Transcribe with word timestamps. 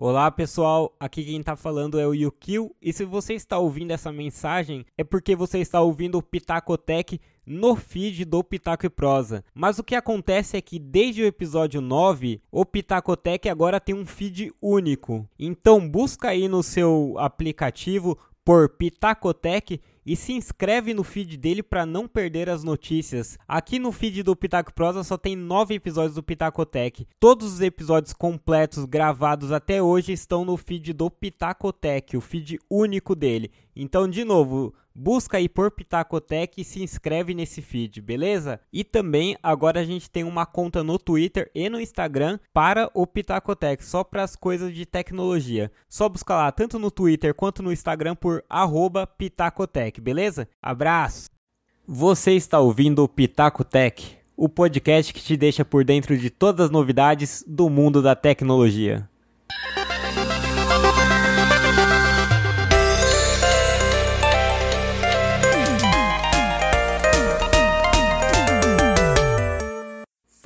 Olá 0.00 0.30
pessoal, 0.30 0.94
aqui 1.00 1.24
quem 1.24 1.40
está 1.40 1.56
falando 1.56 1.98
é 1.98 2.06
o 2.06 2.14
Yukio 2.14 2.72
e 2.80 2.92
se 2.92 3.04
você 3.04 3.34
está 3.34 3.58
ouvindo 3.58 3.90
essa 3.90 4.12
mensagem 4.12 4.86
é 4.96 5.02
porque 5.02 5.34
você 5.34 5.58
está 5.58 5.80
ouvindo 5.80 6.16
o 6.18 6.22
Pitacotec 6.22 7.20
no 7.44 7.74
feed 7.74 8.24
do 8.24 8.44
Pitaco 8.44 8.86
e 8.86 8.88
Prosa. 8.88 9.44
Mas 9.52 9.80
o 9.80 9.82
que 9.82 9.96
acontece 9.96 10.56
é 10.56 10.60
que 10.60 10.78
desde 10.78 11.24
o 11.24 11.26
episódio 11.26 11.80
9, 11.80 12.40
o 12.48 12.64
Pitacotec 12.64 13.48
agora 13.48 13.80
tem 13.80 13.92
um 13.92 14.06
feed 14.06 14.52
único. 14.62 15.28
Então 15.36 15.90
busca 15.90 16.28
aí 16.28 16.46
no 16.46 16.62
seu 16.62 17.16
aplicativo 17.18 18.16
por 18.44 18.68
Pitacotec 18.68 19.80
e 20.08 20.16
se 20.16 20.32
inscreve 20.32 20.94
no 20.94 21.04
feed 21.04 21.36
dele 21.36 21.62
para 21.62 21.84
não 21.84 22.08
perder 22.08 22.48
as 22.48 22.64
notícias. 22.64 23.38
Aqui 23.46 23.78
no 23.78 23.92
feed 23.92 24.22
do 24.22 24.34
Pitaco 24.34 24.72
Prosa 24.72 25.04
só 25.04 25.18
tem 25.18 25.36
nove 25.36 25.74
episódios 25.74 26.14
do 26.14 26.22
Pitacotec. 26.22 27.06
Todos 27.20 27.52
os 27.52 27.60
episódios 27.60 28.14
completos 28.14 28.86
gravados 28.86 29.52
até 29.52 29.82
hoje 29.82 30.12
estão 30.12 30.46
no 30.46 30.56
feed 30.56 30.94
do 30.94 31.10
Pitacotec, 31.10 32.16
o 32.16 32.22
feed 32.22 32.58
único 32.70 33.14
dele. 33.14 33.50
Então, 33.76 34.08
de 34.08 34.24
novo, 34.24 34.72
busca 34.98 35.36
aí 35.36 35.48
por 35.48 35.70
Pitacotec 35.70 36.60
e 36.60 36.64
se 36.64 36.82
inscreve 36.82 37.32
nesse 37.32 37.62
feed, 37.62 38.00
beleza? 38.00 38.60
E 38.72 38.82
também 38.82 39.36
agora 39.40 39.80
a 39.80 39.84
gente 39.84 40.10
tem 40.10 40.24
uma 40.24 40.44
conta 40.44 40.82
no 40.82 40.98
Twitter 40.98 41.48
e 41.54 41.68
no 41.70 41.80
Instagram 41.80 42.38
para 42.52 42.90
o 42.92 43.06
Pitacotec, 43.06 43.84
só 43.84 44.02
para 44.02 44.24
as 44.24 44.34
coisas 44.34 44.74
de 44.74 44.84
tecnologia. 44.84 45.70
Só 45.88 46.08
busca 46.08 46.34
lá 46.34 46.50
tanto 46.50 46.78
no 46.78 46.90
Twitter 46.90 47.32
quanto 47.32 47.62
no 47.62 47.72
Instagram 47.72 48.16
por 48.16 48.44
@pitacotec, 49.16 50.00
beleza? 50.00 50.48
Abraço. 50.60 51.30
Você 51.86 52.32
está 52.32 52.58
ouvindo 52.58 53.04
o 53.04 53.08
Pitacotec, 53.08 54.16
o 54.36 54.48
podcast 54.48 55.14
que 55.14 55.22
te 55.22 55.36
deixa 55.36 55.64
por 55.64 55.84
dentro 55.84 56.18
de 56.18 56.28
todas 56.28 56.66
as 56.66 56.70
novidades 56.70 57.44
do 57.46 57.70
mundo 57.70 58.02
da 58.02 58.16
tecnologia. 58.16 59.08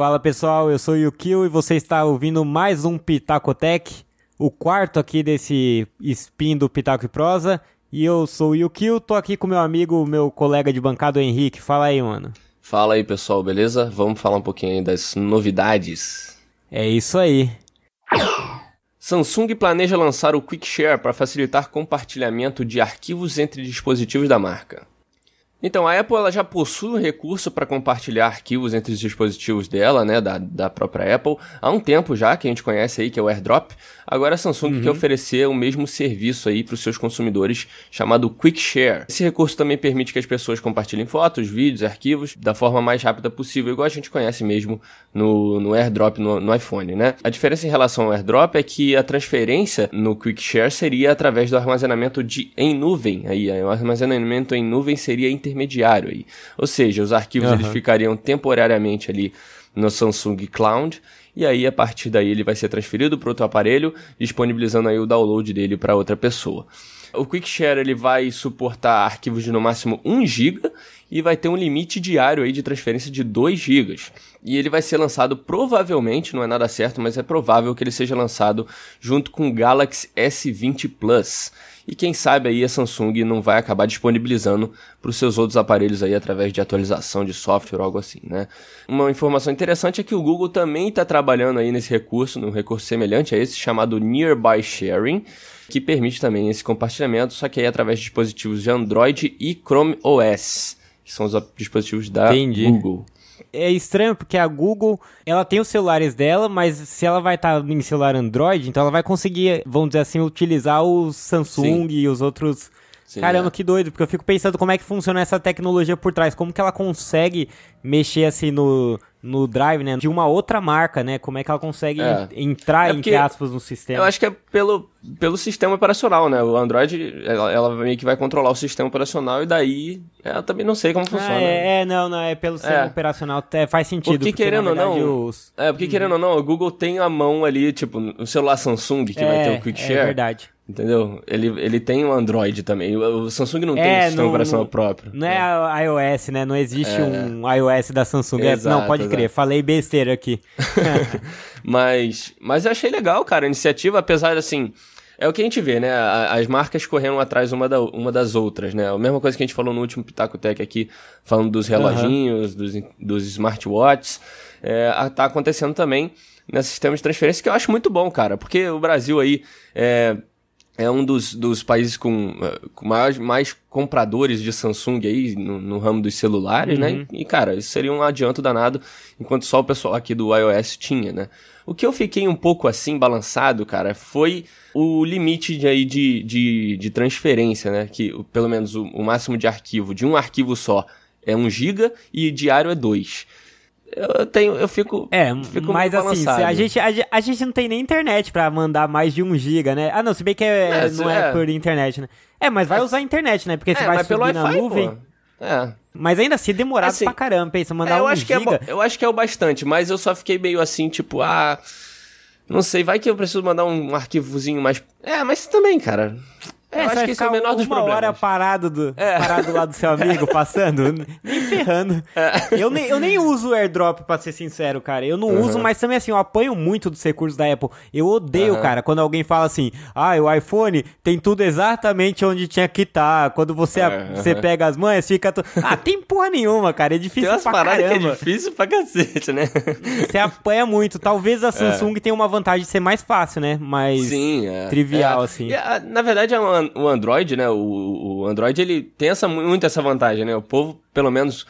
Fala 0.02 0.18
pessoal, 0.18 0.68
eu 0.68 0.80
sou 0.80 0.94
o 0.94 0.96
Yukio 0.96 1.46
e 1.46 1.48
você 1.48 1.76
está 1.76 2.04
ouvindo 2.04 2.44
mais 2.44 2.84
um 2.84 2.98
Pitacotec, 2.98 4.02
o 4.36 4.50
quarto 4.50 4.98
aqui 4.98 5.22
desse 5.22 5.86
spin 6.00 6.56
do 6.56 6.68
Pitaco 6.68 7.04
e 7.04 7.08
Prosa. 7.08 7.60
E 7.92 8.04
eu 8.04 8.26
sou 8.26 8.50
o 8.50 8.56
Yukio, 8.56 8.98
tô 8.98 9.14
aqui 9.14 9.36
com 9.36 9.46
meu 9.46 9.60
amigo, 9.60 10.04
meu 10.04 10.28
colega 10.28 10.72
de 10.72 10.80
bancada, 10.80 11.20
o 11.20 11.22
Henrique. 11.22 11.62
Fala 11.62 11.84
aí, 11.84 12.02
mano. 12.02 12.32
Fala 12.60 12.94
aí 12.94 13.04
pessoal, 13.04 13.44
beleza? 13.44 13.88
Vamos 13.94 14.20
falar 14.20 14.38
um 14.38 14.42
pouquinho 14.42 14.72
aí 14.72 14.82
das 14.82 15.14
novidades. 15.14 16.36
É 16.68 16.84
isso 16.84 17.16
aí. 17.16 17.52
Samsung 18.98 19.54
planeja 19.54 19.96
lançar 19.96 20.34
o 20.34 20.42
Quick 20.42 20.66
Share 20.66 21.00
para 21.00 21.12
facilitar 21.12 21.70
compartilhamento 21.70 22.64
de 22.64 22.80
arquivos 22.80 23.38
entre 23.38 23.62
dispositivos 23.62 24.28
da 24.28 24.36
marca. 24.36 24.84
Então, 25.62 25.86
a 25.86 25.98
Apple 25.98 26.16
ela 26.16 26.32
já 26.32 26.42
possui 26.42 26.90
um 26.90 26.98
recurso 26.98 27.50
para 27.50 27.64
compartilhar 27.64 28.26
arquivos 28.26 28.74
entre 28.74 28.92
os 28.92 28.98
dispositivos 28.98 29.68
dela, 29.68 30.04
né, 30.04 30.20
da, 30.20 30.38
da 30.38 30.68
própria 30.68 31.14
Apple, 31.14 31.36
há 31.60 31.70
um 31.70 31.78
tempo 31.78 32.16
já, 32.16 32.36
que 32.36 32.48
a 32.48 32.50
gente 32.50 32.62
conhece 32.62 33.00
aí, 33.00 33.10
que 33.10 33.20
é 33.20 33.22
o 33.22 33.28
AirDrop. 33.28 33.72
Agora 34.06 34.34
a 34.34 34.38
Samsung 34.38 34.74
uhum. 34.74 34.82
quer 34.82 34.90
oferecer 34.90 35.46
o 35.46 35.54
mesmo 35.54 35.86
serviço 35.86 36.48
aí 36.48 36.64
para 36.64 36.74
os 36.74 36.80
seus 36.80 36.98
consumidores, 36.98 37.68
chamado 37.90 38.28
Quick 38.28 38.58
Share. 38.58 39.04
Esse 39.08 39.22
recurso 39.22 39.56
também 39.56 39.78
permite 39.78 40.12
que 40.12 40.18
as 40.18 40.26
pessoas 40.26 40.60
compartilhem 40.60 41.06
fotos, 41.06 41.48
vídeos, 41.48 41.82
arquivos 41.82 42.34
da 42.36 42.54
forma 42.54 42.82
mais 42.82 43.02
rápida 43.02 43.30
possível, 43.30 43.72
igual 43.72 43.86
a 43.86 43.88
gente 43.88 44.10
conhece 44.10 44.42
mesmo 44.42 44.80
no, 45.14 45.60
no 45.60 45.74
AirDrop 45.74 46.18
no, 46.18 46.40
no 46.40 46.54
iPhone, 46.54 46.94
né? 46.94 47.14
A 47.22 47.30
diferença 47.30 47.66
em 47.66 47.70
relação 47.70 48.06
ao 48.06 48.12
AirDrop 48.12 48.56
é 48.56 48.62
que 48.62 48.96
a 48.96 49.02
transferência 49.02 49.88
no 49.92 50.16
Quick 50.16 50.42
Share 50.42 50.70
seria 50.70 51.12
através 51.12 51.50
do 51.50 51.56
armazenamento 51.56 52.22
de, 52.22 52.50
em 52.56 52.74
nuvem. 52.74 53.24
Aí, 53.26 53.50
o 53.62 53.70
armazenamento 53.70 54.54
em 54.54 54.64
nuvem 54.64 54.96
seria 54.96 55.30
inter 55.30 55.51
intermediário 55.52 56.10
aí. 56.10 56.26
Ou 56.56 56.66
seja, 56.66 57.02
os 57.02 57.12
arquivos 57.12 57.48
uhum. 57.48 57.56
eles 57.56 57.68
ficariam 57.68 58.16
temporariamente 58.16 59.10
ali 59.10 59.32
no 59.74 59.90
Samsung 59.90 60.36
Cloud 60.46 61.00
e 61.34 61.46
aí 61.46 61.66
a 61.66 61.72
partir 61.72 62.10
daí 62.10 62.28
ele 62.28 62.44
vai 62.44 62.54
ser 62.54 62.68
transferido 62.68 63.16
para 63.18 63.30
outro 63.30 63.44
aparelho, 63.44 63.94
disponibilizando 64.18 64.88
aí 64.88 64.98
o 64.98 65.06
download 65.06 65.52
dele 65.52 65.76
para 65.76 65.94
outra 65.94 66.16
pessoa. 66.16 66.66
O 67.14 67.26
Quick 67.26 67.48
Share 67.48 67.78
ele 67.78 67.94
vai 67.94 68.30
suportar 68.30 69.04
arquivos 69.04 69.44
de 69.44 69.52
no 69.52 69.60
máximo 69.60 70.00
1 70.04 70.26
GB 70.26 70.72
e 71.12 71.20
vai 71.20 71.36
ter 71.36 71.50
um 71.50 71.56
limite 71.56 72.00
diário 72.00 72.42
aí 72.42 72.50
de 72.50 72.62
transferência 72.62 73.10
de 73.10 73.22
2 73.22 73.60
GB. 73.60 73.96
E 74.42 74.56
ele 74.56 74.70
vai 74.70 74.80
ser 74.80 74.96
lançado 74.96 75.36
provavelmente, 75.36 76.34
não 76.34 76.42
é 76.42 76.46
nada 76.46 76.66
certo, 76.66 77.02
mas 77.02 77.18
é 77.18 77.22
provável 77.22 77.74
que 77.74 77.84
ele 77.84 77.90
seja 77.90 78.16
lançado 78.16 78.66
junto 78.98 79.30
com 79.30 79.46
o 79.46 79.52
Galaxy 79.52 80.08
S20 80.16 80.90
Plus. 80.98 81.52
E 81.86 81.94
quem 81.94 82.14
sabe 82.14 82.48
aí 82.48 82.64
a 82.64 82.68
Samsung 82.68 83.24
não 83.24 83.42
vai 83.42 83.58
acabar 83.58 83.84
disponibilizando 83.84 84.72
para 85.02 85.10
os 85.10 85.16
seus 85.16 85.36
outros 85.36 85.58
aparelhos 85.58 86.02
aí 86.02 86.14
através 86.14 86.50
de 86.50 86.62
atualização 86.62 87.26
de 87.26 87.34
software 87.34 87.80
ou 87.80 87.84
algo 87.84 87.98
assim, 87.98 88.20
né? 88.22 88.48
Uma 88.88 89.10
informação 89.10 89.52
interessante 89.52 90.00
é 90.00 90.04
que 90.04 90.14
o 90.14 90.22
Google 90.22 90.48
também 90.48 90.88
está 90.88 91.04
trabalhando 91.04 91.58
aí 91.58 91.70
nesse 91.70 91.90
recurso, 91.90 92.40
num 92.40 92.50
recurso 92.50 92.86
semelhante 92.86 93.34
a 93.34 93.38
esse 93.38 93.56
chamado 93.56 94.00
Nearby 94.00 94.62
Sharing, 94.62 95.24
que 95.68 95.78
permite 95.78 96.18
também 96.18 96.48
esse 96.48 96.64
compartilhamento, 96.64 97.34
só 97.34 97.50
que 97.50 97.60
aí 97.60 97.66
através 97.66 97.98
de 97.98 98.06
dispositivos 98.06 98.62
de 98.62 98.70
Android 98.70 99.36
e 99.38 99.54
Chrome 99.54 99.98
OS, 100.02 100.80
que 101.04 101.12
são 101.12 101.26
os 101.26 101.32
dispositivos 101.56 102.08
da 102.08 102.34
Entendi. 102.34 102.66
Google 102.66 103.06
é 103.52 103.70
estranho 103.70 104.14
porque 104.14 104.38
a 104.38 104.46
Google, 104.46 105.00
ela 105.26 105.44
tem 105.44 105.60
os 105.60 105.68
celulares 105.68 106.14
dela, 106.14 106.48
mas 106.48 106.76
se 106.76 107.04
ela 107.04 107.20
vai 107.20 107.34
estar 107.34 107.60
tá 107.60 107.68
em 107.68 107.80
celular 107.82 108.14
Android, 108.14 108.68
então 108.68 108.82
ela 108.82 108.90
vai 108.90 109.02
conseguir, 109.02 109.62
vamos 109.66 109.90
dizer 109.90 110.00
assim, 110.00 110.20
utilizar 110.20 110.82
os 110.82 111.16
Samsung 111.16 111.88
Sim. 111.88 111.94
e 111.94 112.08
os 112.08 112.20
outros 112.20 112.70
Sim, 113.12 113.20
Caramba, 113.20 113.48
é. 113.48 113.50
que 113.50 113.62
doido, 113.62 113.92
porque 113.92 114.02
eu 114.02 114.08
fico 114.08 114.24
pensando 114.24 114.56
como 114.56 114.72
é 114.72 114.78
que 114.78 114.84
funciona 114.84 115.20
essa 115.20 115.38
tecnologia 115.38 115.94
por 115.98 116.14
trás, 116.14 116.34
como 116.34 116.50
que 116.50 116.58
ela 116.58 116.72
consegue 116.72 117.46
mexer 117.84 118.24
assim 118.24 118.50
no, 118.50 118.98
no 119.22 119.46
drive, 119.46 119.84
né, 119.84 119.96
de 119.96 120.08
uma 120.08 120.26
outra 120.26 120.60
marca, 120.60 121.04
né, 121.04 121.18
como 121.18 121.38
é 121.38 121.44
que 121.44 121.50
ela 121.50 121.60
consegue 121.60 122.00
é. 122.00 122.28
entrar, 122.34 122.90
é 122.90 122.92
entre 122.92 123.14
aspas, 123.14 123.52
no 123.52 123.60
sistema. 123.60 124.00
Eu 124.00 124.04
acho 124.04 124.18
que 124.18 124.26
é 124.26 124.30
pelo, 124.50 124.90
pelo 125.20 125.36
sistema 125.36 125.74
operacional, 125.74 126.28
né, 126.28 126.42
o 126.42 126.56
Android, 126.56 127.22
ela, 127.24 127.52
ela 127.52 127.74
meio 127.76 127.96
que 127.96 128.04
vai 128.04 128.16
controlar 128.16 128.50
o 128.50 128.54
sistema 128.54 128.88
operacional 128.88 129.42
e 129.42 129.46
daí, 129.46 130.02
eu 130.24 130.42
também 130.42 130.66
não 130.66 130.74
sei 130.74 130.92
como 130.92 131.06
funciona. 131.08 131.36
Ah, 131.36 131.40
é, 131.40 131.80
é, 131.82 131.84
não, 131.84 132.08
não, 132.08 132.20
é 132.20 132.34
pelo 132.34 132.58
sistema 132.58 132.80
é. 132.80 132.86
operacional, 132.86 133.44
é, 133.52 133.66
faz 133.66 133.86
sentido. 133.86 134.18
Porque, 134.18 134.30
porque 134.30 134.42
querendo 134.42 134.70
ou 134.70 134.74
não, 134.74 135.26
os... 135.26 135.52
é, 135.56 135.70
porque 135.70 135.84
uhum. 135.84 135.90
querendo 135.90 136.12
ou 136.12 136.18
não, 136.18 136.36
o 136.36 136.42
Google 136.42 136.72
tem 136.72 136.98
a 136.98 137.08
mão 137.08 137.44
ali, 137.44 137.72
tipo, 137.72 137.98
o 138.18 138.26
celular 138.26 138.56
Samsung 138.56 139.04
que 139.04 139.24
vai 139.24 139.44
ter 139.44 139.58
o 139.58 139.62
Quick 139.62 139.78
Share. 139.78 139.98
É 139.98 140.04
verdade. 140.06 140.50
Entendeu? 140.72 141.22
Ele, 141.26 141.48
ele 141.60 141.78
tem 141.78 142.02
um 142.02 142.10
Android 142.10 142.62
também. 142.62 142.96
O 142.96 143.30
Samsung 143.30 143.66
não 143.66 143.76
é, 143.76 143.82
tem 143.82 143.98
um 143.98 144.02
sistema 144.04 144.28
operacional 144.28 144.66
próprio. 144.66 145.10
Não 145.12 145.26
é, 145.26 145.82
é 145.82 145.84
iOS, 145.84 146.28
né? 146.28 146.46
Não 146.46 146.56
existe 146.56 146.94
é. 146.94 147.04
um 147.04 147.52
iOS 147.52 147.90
da 147.90 148.06
Samsung. 148.06 148.40
É, 148.40 148.52
exato, 148.52 148.80
não, 148.80 148.86
pode 148.86 149.02
exato. 149.02 149.14
crer. 149.14 149.28
Falei 149.28 149.62
besteira 149.62 150.14
aqui. 150.14 150.40
mas, 151.62 152.32
mas 152.40 152.64
eu 152.64 152.70
achei 152.70 152.90
legal, 152.90 153.22
cara, 153.22 153.44
a 153.44 153.48
iniciativa, 153.48 153.98
apesar 153.98 154.32
de 154.32 154.38
assim. 154.38 154.72
É 155.18 155.28
o 155.28 155.32
que 155.32 155.42
a 155.42 155.44
gente 155.44 155.60
vê, 155.60 155.78
né? 155.78 155.92
As 156.30 156.46
marcas 156.46 156.86
correndo 156.86 157.20
atrás 157.20 157.52
uma, 157.52 157.68
da, 157.68 157.80
uma 157.80 158.10
das 158.10 158.34
outras, 158.34 158.72
né? 158.72 158.88
A 158.88 158.98
mesma 158.98 159.20
coisa 159.20 159.36
que 159.36 159.42
a 159.42 159.46
gente 159.46 159.54
falou 159.54 159.74
no 159.74 159.80
último 159.82 160.02
Pitaco 160.02 160.38
Tech 160.38 160.60
aqui, 160.60 160.88
falando 161.22 161.50
dos 161.50 161.68
reloginhos, 161.68 162.54
uhum. 162.54 162.58
dos, 162.58 162.72
dos 162.98 163.26
smartwatches. 163.26 164.20
É, 164.62 164.90
tá 165.14 165.26
acontecendo 165.26 165.74
também 165.74 166.12
nesse 166.50 166.70
sistema 166.70 166.96
de 166.96 167.02
transferência 167.02 167.42
que 167.42 167.48
eu 167.48 167.52
acho 167.52 167.70
muito 167.70 167.90
bom, 167.90 168.10
cara. 168.10 168.38
Porque 168.38 168.66
o 168.68 168.80
Brasil 168.80 169.20
aí. 169.20 169.42
É, 169.74 170.16
é 170.76 170.90
um 170.90 171.04
dos, 171.04 171.34
dos 171.34 171.62
países 171.62 171.96
com, 171.96 172.34
eh, 172.40 172.60
com 172.74 172.86
mais, 172.86 173.18
mais 173.18 173.54
compradores 173.68 174.42
de 174.42 174.52
Samsung 174.52 175.06
aí 175.06 175.34
no, 175.36 175.60
no 175.60 175.78
ramo 175.78 176.00
dos 176.00 176.14
celulares, 176.14 176.78
né? 176.78 176.90
uhum. 176.90 176.98
né? 176.98 177.06
E, 177.12 177.24
cara, 177.24 177.54
isso 177.54 177.68
seria 177.68 177.92
um 177.92 178.02
adianto 178.02 178.40
danado, 178.40 178.80
enquanto 179.20 179.44
só 179.44 179.60
o 179.60 179.64
pessoal 179.64 179.94
aqui 179.94 180.14
do 180.14 180.34
iOS 180.34 180.76
tinha, 180.76 181.12
né? 181.12 181.28
O 181.66 181.74
que 181.74 181.86
eu 181.86 181.92
fiquei 181.92 182.26
um 182.26 182.34
pouco 182.34 182.66
assim, 182.66 182.98
balançado, 182.98 183.64
cara, 183.66 183.94
foi 183.94 184.46
o 184.74 185.04
limite 185.04 185.56
de, 185.56 185.68
aí 185.68 185.84
de, 185.84 186.22
de, 186.22 186.76
de 186.76 186.90
transferência, 186.90 187.70
né? 187.70 187.86
Que 187.86 188.12
pelo 188.32 188.48
menos 188.48 188.74
o, 188.74 188.84
o 188.84 189.04
máximo 189.04 189.36
de 189.36 189.46
arquivo 189.46 189.94
de 189.94 190.06
um 190.06 190.16
arquivo 190.16 190.56
só 190.56 190.86
é 191.24 191.36
1 191.36 191.50
GB 191.50 191.92
e 192.12 192.30
diário 192.30 192.70
é 192.70 192.74
2 192.74 193.26
eu 193.94 194.26
tenho, 194.26 194.54
eu 194.54 194.66
fico. 194.66 195.08
É, 195.10 195.34
fico 195.44 195.72
mas 195.72 195.94
assim, 195.94 196.26
a 196.26 196.52
gente, 196.54 196.80
a, 196.80 196.86
a, 197.10 197.20
gente 197.20 197.44
não 197.44 197.52
tem 197.52 197.68
nem 197.68 197.80
internet 197.80 198.32
pra 198.32 198.50
mandar 198.50 198.88
mais 198.88 199.12
de 199.14 199.22
1 199.22 199.36
giga, 199.36 199.74
né? 199.74 199.90
Ah, 199.92 200.02
não, 200.02 200.14
se 200.14 200.24
bem 200.24 200.34
que 200.34 200.44
é, 200.44 200.86
é, 200.86 200.90
não 200.90 201.10
é, 201.10 201.28
é, 201.28 201.32
por 201.32 201.48
internet, 201.48 202.00
né? 202.00 202.08
É, 202.40 202.48
mas 202.48 202.66
vai 202.68 202.80
usar 202.80 202.98
a 202.98 203.00
internet, 203.00 203.46
né? 203.46 203.56
Porque 203.56 203.74
você 203.74 203.84
é, 203.84 203.86
vai 203.86 204.02
subir 204.02 204.34
na 204.34 204.52
nuvem. 204.52 204.90
Pô. 204.90 204.96
É. 205.44 205.72
Mas 205.94 206.18
ainda 206.18 206.36
assim, 206.36 206.54
demorado 206.54 206.90
assim, 206.90 207.04
pra 207.04 207.12
caramba, 207.12 207.50
pensa, 207.50 207.74
mandar 207.74 207.96
é, 207.96 208.00
eu 208.00 208.04
1 208.04 208.06
acho 208.08 208.26
giga. 208.26 208.58
Que 208.58 208.70
é, 208.70 208.72
eu 208.72 208.80
acho 208.80 208.98
que 208.98 209.04
é 209.04 209.08
o 209.08 209.12
bastante, 209.12 209.64
mas 209.64 209.90
eu 209.90 209.98
só 209.98 210.14
fiquei 210.14 210.38
meio 210.38 210.60
assim, 210.60 210.88
tipo, 210.88 211.20
ah. 211.20 211.58
Não 212.48 212.60
sei, 212.60 212.82
vai 212.82 212.98
que 212.98 213.08
eu 213.08 213.16
preciso 213.16 213.42
mandar 213.42 213.64
um 213.64 213.94
arquivozinho 213.94 214.60
mais. 214.60 214.82
É, 215.02 215.22
mas 215.22 215.46
também, 215.46 215.78
cara. 215.78 216.16
É, 216.72 216.84
eu 216.84 216.88
acho 216.88 217.04
que 217.04 217.10
esse 217.10 217.22
é 217.22 217.28
o 217.28 217.32
menor 217.32 217.54
dos 217.54 217.66
uma 217.66 217.76
problemas. 217.76 217.96
hora 217.96 218.12
parado, 218.12 218.70
do, 218.70 218.94
é. 218.96 219.18
parado 219.18 219.52
lá 219.52 219.66
do 219.66 219.74
seu 219.74 219.90
amigo, 219.92 220.26
passando, 220.26 221.06
nem 221.22 221.42
ferrando. 221.42 222.02
É. 222.16 222.32
Eu, 222.52 222.70
nem, 222.70 222.86
eu 222.86 222.98
nem 222.98 223.18
uso 223.18 223.50
o 223.50 223.54
airdrop, 223.54 224.00
pra 224.00 224.18
ser 224.18 224.32
sincero, 224.32 224.80
cara. 224.80 225.04
Eu 225.04 225.16
não 225.16 225.28
uhum. 225.28 225.42
uso, 225.42 225.58
mas 225.58 225.78
também 225.78 225.98
assim, 225.98 226.10
eu 226.10 226.16
apanho 226.16 226.54
muito 226.54 226.88
dos 226.88 227.02
recursos 227.02 227.36
da 227.36 227.50
Apple. 227.52 227.68
Eu 227.92 228.06
odeio, 228.06 228.54
uhum. 228.54 228.62
cara, 228.62 228.82
quando 228.82 229.00
alguém 229.00 229.22
fala 229.22 229.44
assim, 229.44 229.70
ah, 229.94 230.14
o 230.16 230.32
iPhone 230.32 230.82
tem 231.02 231.18
tudo 231.18 231.42
exatamente 231.42 232.24
onde 232.24 232.48
tinha 232.48 232.66
que 232.66 232.82
estar. 232.82 233.02
Tá. 233.02 233.30
Quando 233.30 233.54
você, 233.54 233.82
uhum. 233.82 234.16
você 234.16 234.34
pega 234.34 234.66
as 234.66 234.76
manhas, 234.76 235.06
fica... 235.06 235.30
To... 235.30 235.44
Ah, 235.62 235.76
tem 235.76 236.00
porra 236.00 236.30
nenhuma, 236.30 236.72
cara. 236.72 236.94
É 236.94 236.98
difícil 236.98 237.28
tem 237.28 237.30
umas 237.30 237.42
pra 237.42 237.64
caramba. 237.64 237.98
que 237.98 238.06
é 238.06 238.10
difícil 238.10 238.52
pra 238.52 238.66
cacete, 238.66 239.32
né? 239.32 239.48
Você 240.08 240.18
apanha 240.18 240.64
muito. 240.64 240.98
Talvez 240.98 241.44
a 241.44 241.48
é. 241.48 241.52
Samsung 241.52 241.94
tenha 241.94 242.14
uma 242.14 242.28
vantagem 242.28 242.64
de 242.64 242.70
ser 242.70 242.80
mais 242.80 243.02
fácil, 243.02 243.40
né? 243.40 243.58
Mais 243.60 244.08
Sim, 244.08 244.46
é. 244.46 244.68
trivial, 244.68 245.22
é. 245.22 245.24
assim. 245.24 245.48
E, 245.48 245.80
na 245.88 246.02
verdade, 246.02 246.34
o 246.74 246.88
Android, 246.88 247.36
né? 247.36 247.48
O, 247.48 248.22
o 248.22 248.26
Android, 248.26 248.60
ele 248.60 248.82
tem 248.82 249.10
essa, 249.10 249.26
muito 249.26 249.64
essa 249.64 249.80
vantagem, 249.80 250.24
né? 250.24 250.34
O 250.36 250.42
povo, 250.42 250.80
pelo 250.92 251.10
menos, 251.10 251.46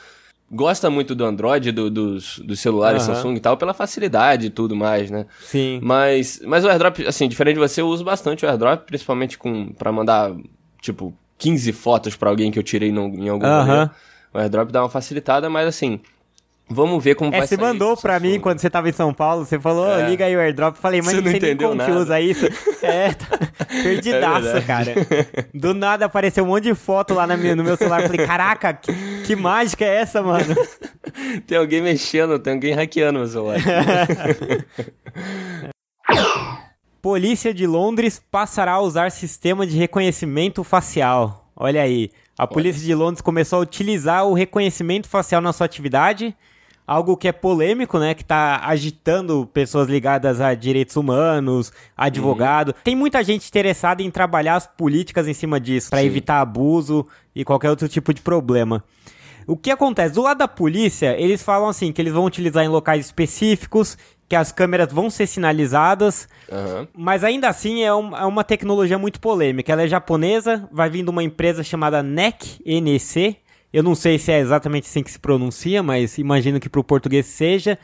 gosta 0.50 0.90
muito 0.90 1.14
do 1.14 1.24
Android, 1.24 1.72
do, 1.72 1.90
dos, 1.90 2.38
dos 2.40 2.60
celulares 2.60 3.06
uhum. 3.08 3.14
Samsung 3.14 3.34
e 3.34 3.40
tal, 3.40 3.56
pela 3.56 3.72
facilidade 3.72 4.46
e 4.46 4.50
tudo 4.50 4.76
mais, 4.76 5.10
né? 5.10 5.26
Sim. 5.40 5.80
Mas, 5.82 6.40
mas 6.44 6.64
o 6.64 6.68
AirDrop, 6.68 7.06
assim, 7.06 7.26
diferente 7.26 7.54
de 7.54 7.60
você, 7.60 7.80
eu 7.80 7.88
uso 7.88 8.04
bastante 8.04 8.44
o 8.44 8.48
AirDrop, 8.48 8.84
principalmente 8.84 9.38
com 9.38 9.72
para 9.72 9.90
mandar, 9.90 10.32
tipo, 10.80 11.14
15 11.38 11.72
fotos 11.72 12.14
para 12.14 12.28
alguém 12.28 12.50
que 12.50 12.58
eu 12.58 12.62
tirei 12.62 12.92
no, 12.92 13.06
em 13.06 13.28
algum 13.28 13.46
uhum. 13.46 13.88
O 14.34 14.38
AirDrop 14.38 14.70
dá 14.70 14.82
uma 14.82 14.88
facilitada, 14.88 15.50
mas 15.50 15.66
assim, 15.66 16.00
Vamos 16.72 17.02
ver 17.02 17.14
como 17.14 17.34
é, 17.34 17.38
vai 17.38 17.46
você 17.46 17.56
mandou 17.56 17.96
pra 17.96 18.18
mim 18.18 18.40
quando 18.40 18.58
você 18.58 18.70
tava 18.70 18.88
em 18.88 18.92
São 18.92 19.12
Paulo, 19.12 19.44
você 19.44 19.60
falou, 19.60 19.88
é. 19.88 20.08
liga 20.08 20.24
aí 20.24 20.34
o 20.34 20.40
airdrop. 20.40 20.76
Falei, 20.76 21.00
mas 21.00 21.10
você 21.10 21.16
não, 21.16 21.24
não 21.24 21.36
entendeu 21.36 21.68
como 21.68 21.78
nada. 21.78 21.92
que 21.92 21.98
usa 21.98 22.20
isso. 22.20 22.46
É, 22.82 23.14
tá 23.14 23.38
perdidaço, 23.68 24.56
é 24.56 24.60
cara. 24.60 24.94
Do 25.54 25.72
nada 25.72 26.06
apareceu 26.06 26.42
um 26.42 26.48
monte 26.48 26.64
de 26.64 26.74
foto 26.74 27.14
lá 27.14 27.28
minha, 27.36 27.54
no 27.54 27.62
meu 27.62 27.76
celular. 27.76 28.02
Falei, 28.02 28.26
caraca, 28.26 28.74
que, 28.74 28.92
que, 29.24 29.36
mágica 29.36 29.84
é 29.84 30.00
essa, 30.00 30.20
mano? 30.20 30.52
tem 31.46 31.56
alguém 31.56 31.80
mexendo, 31.80 32.40
tem 32.40 32.54
alguém 32.54 32.74
hackeando 32.74 33.20
meu 33.20 33.28
celular. 33.28 33.58
Polícia 37.00 37.54
de 37.54 37.64
Londres 37.64 38.20
passará 38.30 38.72
a 38.72 38.80
usar 38.80 39.12
sistema 39.12 39.64
de 39.64 39.76
reconhecimento 39.76 40.64
facial. 40.64 41.48
Olha 41.54 41.82
aí. 41.82 42.10
A 42.36 42.46
polícia 42.46 42.84
de 42.84 42.94
Londres 42.94 43.20
começou 43.20 43.60
a 43.60 43.62
utilizar 43.62 44.26
o 44.26 44.34
reconhecimento 44.34 45.08
facial 45.08 45.40
na 45.40 45.52
sua 45.52 45.66
atividade 45.66 46.34
algo 46.92 47.16
que 47.16 47.26
é 47.26 47.32
polêmico, 47.32 47.98
né? 47.98 48.14
Que 48.14 48.24
tá 48.24 48.60
agitando 48.64 49.48
pessoas 49.52 49.88
ligadas 49.88 50.40
a 50.40 50.54
direitos 50.54 50.96
humanos, 50.96 51.72
advogado. 51.96 52.68
Uhum. 52.68 52.74
Tem 52.84 52.94
muita 52.94 53.24
gente 53.24 53.48
interessada 53.48 54.02
em 54.02 54.10
trabalhar 54.10 54.56
as 54.56 54.66
políticas 54.66 55.26
em 55.26 55.34
cima 55.34 55.58
disso, 55.58 55.90
para 55.90 56.04
evitar 56.04 56.40
abuso 56.40 57.06
e 57.34 57.44
qualquer 57.44 57.70
outro 57.70 57.88
tipo 57.88 58.12
de 58.12 58.20
problema. 58.20 58.84
O 59.46 59.56
que 59.56 59.70
acontece? 59.70 60.14
Do 60.14 60.22
lado 60.22 60.38
da 60.38 60.48
polícia, 60.48 61.18
eles 61.18 61.42
falam 61.42 61.68
assim, 61.68 61.92
que 61.92 62.00
eles 62.00 62.12
vão 62.12 62.24
utilizar 62.24 62.64
em 62.64 62.68
locais 62.68 63.06
específicos, 63.06 63.96
que 64.28 64.36
as 64.36 64.52
câmeras 64.52 64.92
vão 64.92 65.10
ser 65.10 65.26
sinalizadas, 65.26 66.28
uhum. 66.50 66.86
mas 66.96 67.24
ainda 67.24 67.48
assim 67.48 67.82
é, 67.82 67.92
um, 67.92 68.16
é, 68.16 68.24
uma 68.24 68.44
tecnologia 68.44 68.98
muito 68.98 69.20
polêmica. 69.20 69.72
Ela 69.72 69.82
é 69.82 69.88
japonesa, 69.88 70.68
vai 70.70 70.88
vir 70.88 71.02
de 71.02 71.10
uma 71.10 71.22
empresa 71.22 71.62
chamada 71.62 72.02
NEC, 72.02 72.62
NEC, 72.64 73.36
eu 73.72 73.82
não 73.82 73.94
sei 73.94 74.18
se 74.18 74.30
é 74.30 74.38
exatamente 74.38 74.86
assim 74.86 75.02
que 75.02 75.10
se 75.10 75.18
pronuncia, 75.18 75.82
mas 75.82 76.18
imagino 76.18 76.60
que 76.60 76.68
para 76.68 76.80
o 76.80 76.84
português 76.84 77.26
seja. 77.26 77.78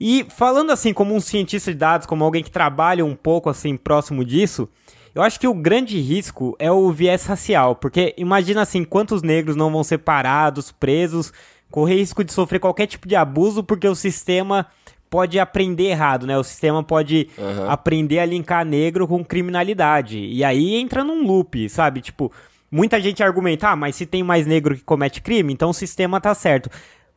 E 0.00 0.26
falando 0.28 0.70
assim, 0.70 0.92
como 0.92 1.14
um 1.14 1.20
cientista 1.20 1.72
de 1.72 1.78
dados, 1.78 2.06
como 2.06 2.24
alguém 2.24 2.42
que 2.42 2.50
trabalha 2.50 3.04
um 3.04 3.14
pouco 3.14 3.48
assim 3.48 3.76
próximo 3.76 4.24
disso, 4.24 4.68
eu 5.14 5.22
acho 5.22 5.40
que 5.40 5.48
o 5.48 5.54
grande 5.54 5.98
risco 6.00 6.54
é 6.58 6.70
o 6.70 6.90
viés 6.90 7.24
racial, 7.24 7.74
porque 7.74 8.14
imagina 8.18 8.62
assim, 8.62 8.84
quantos 8.84 9.22
negros 9.22 9.56
não 9.56 9.70
vão 9.70 9.82
ser 9.82 9.98
parados, 9.98 10.70
presos, 10.70 11.32
correr 11.70 11.96
risco 11.96 12.22
de 12.22 12.32
sofrer 12.32 12.60
qualquer 12.60 12.86
tipo 12.86 13.08
de 13.08 13.16
abuso, 13.16 13.62
porque 13.62 13.88
o 13.88 13.94
sistema 13.94 14.66
pode 15.08 15.38
aprender 15.38 15.84
errado, 15.84 16.26
né? 16.26 16.36
O 16.36 16.44
sistema 16.44 16.82
pode 16.82 17.28
uhum. 17.38 17.70
aprender 17.70 18.18
a 18.18 18.26
linkar 18.26 18.64
negro 18.64 19.08
com 19.08 19.24
criminalidade. 19.24 20.18
E 20.18 20.44
aí 20.44 20.74
entra 20.74 21.02
num 21.02 21.26
loop, 21.26 21.68
sabe? 21.68 22.00
Tipo, 22.00 22.30
Muita 22.70 23.00
gente 23.00 23.22
argumenta, 23.22 23.70
ah, 23.70 23.76
mas 23.76 23.96
se 23.96 24.04
tem 24.04 24.22
mais 24.22 24.46
negro 24.46 24.74
que 24.74 24.82
comete 24.82 25.22
crime, 25.22 25.52
então 25.52 25.70
o 25.70 25.74
sistema 25.74 26.20
tá 26.20 26.34
certo. 26.34 26.70